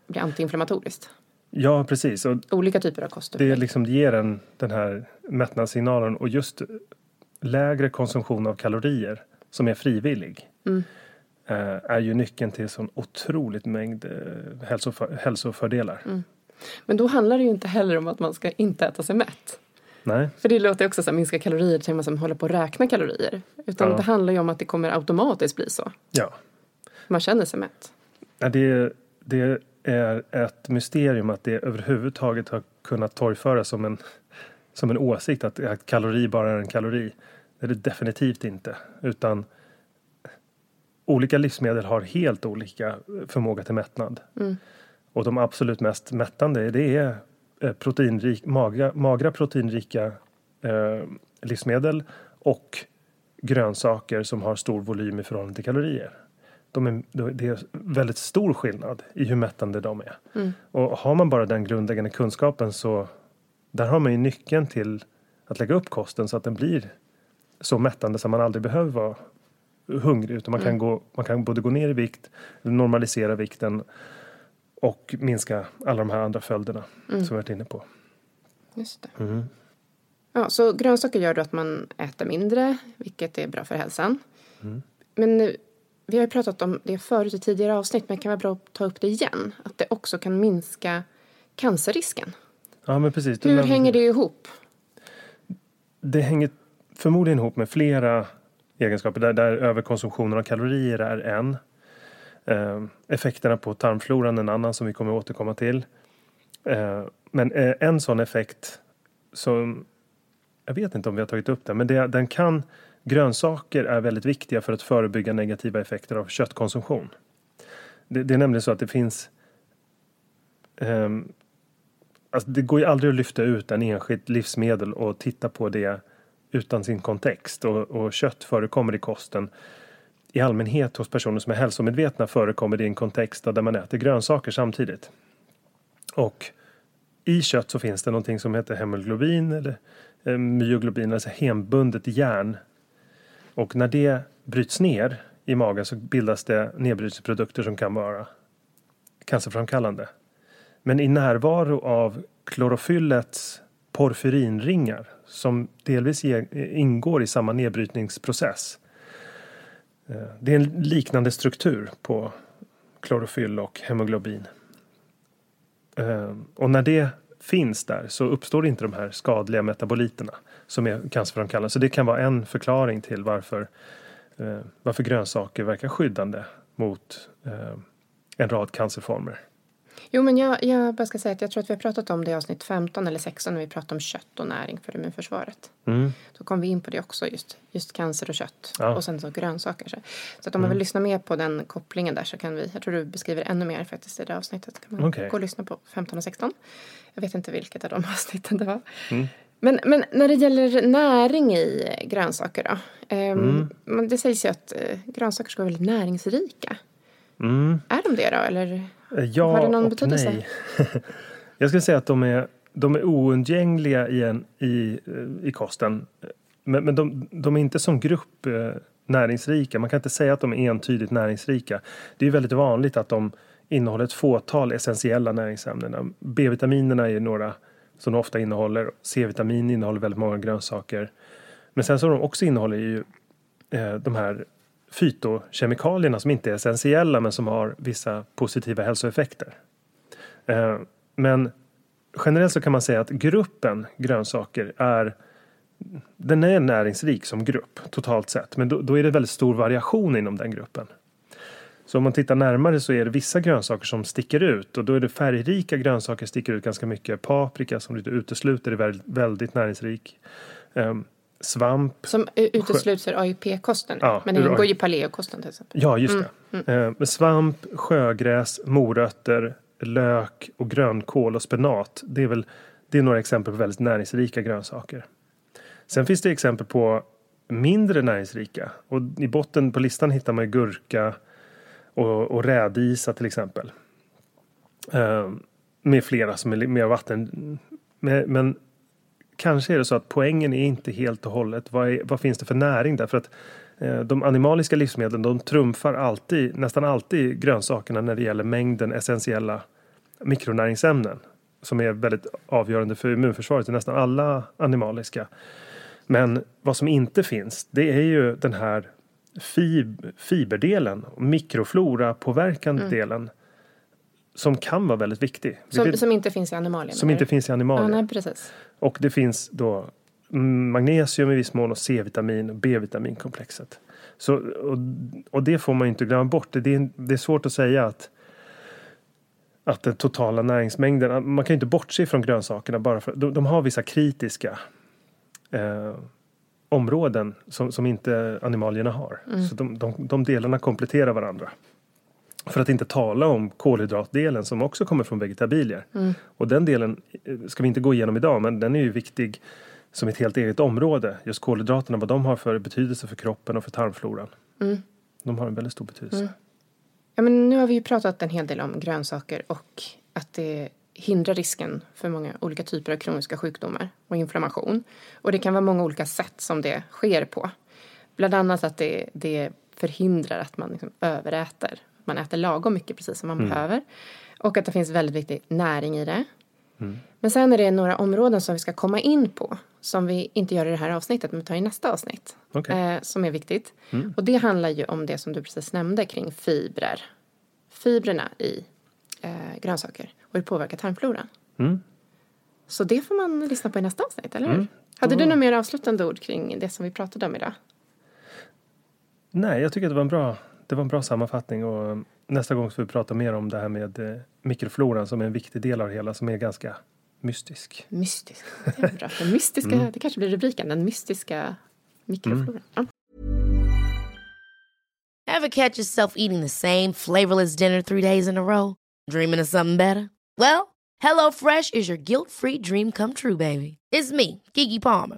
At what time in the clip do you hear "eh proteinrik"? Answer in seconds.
47.62-48.46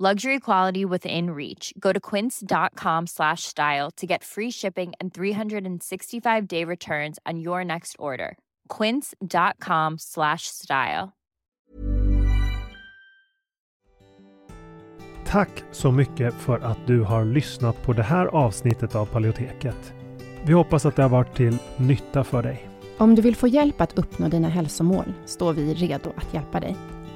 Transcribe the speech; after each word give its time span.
Luxury 0.00 0.40
quality 0.40 0.84
within 0.84 1.30
reach. 1.30 1.72
Go 1.78 1.92
to 1.92 2.00
quince.com 2.00 3.06
slash 3.06 3.44
style 3.44 3.92
to 3.96 4.06
get 4.06 4.24
free 4.24 4.50
shipping 4.50 4.92
and 5.00 5.14
365 5.14 6.48
day 6.48 6.64
returns 6.64 7.18
on 7.24 7.38
your 7.38 7.64
next 7.64 7.94
order. 7.98 8.36
quince.com 8.68 9.98
slash 9.98 10.48
style. 10.48 11.12
Tack 15.24 15.64
så 15.72 15.90
mycket 15.90 16.34
för 16.34 16.58
att 16.58 16.86
du 16.86 17.02
har 17.02 17.24
lyssnat 17.24 17.82
på 17.82 17.92
det 17.92 18.02
här 18.02 18.26
avsnittet 18.26 18.94
av 18.94 19.06
Paleoteket. 19.06 19.92
Vi 20.46 20.52
hoppas 20.52 20.86
att 20.86 20.96
det 20.96 21.02
har 21.02 21.10
varit 21.10 21.36
till 21.36 21.58
nytta 21.76 22.24
för 22.24 22.42
dig. 22.42 22.68
Om 22.98 23.14
du 23.14 23.22
vill 23.22 23.36
få 23.36 23.48
hjälp 23.48 23.80
att 23.80 23.98
uppnå 23.98 24.28
dina 24.28 24.48
hälsomål 24.48 25.12
står 25.26 25.52
vi 25.52 25.74
redo 25.74 26.12
att 26.16 26.34
hjälpa 26.34 26.60
dig. 26.60 26.76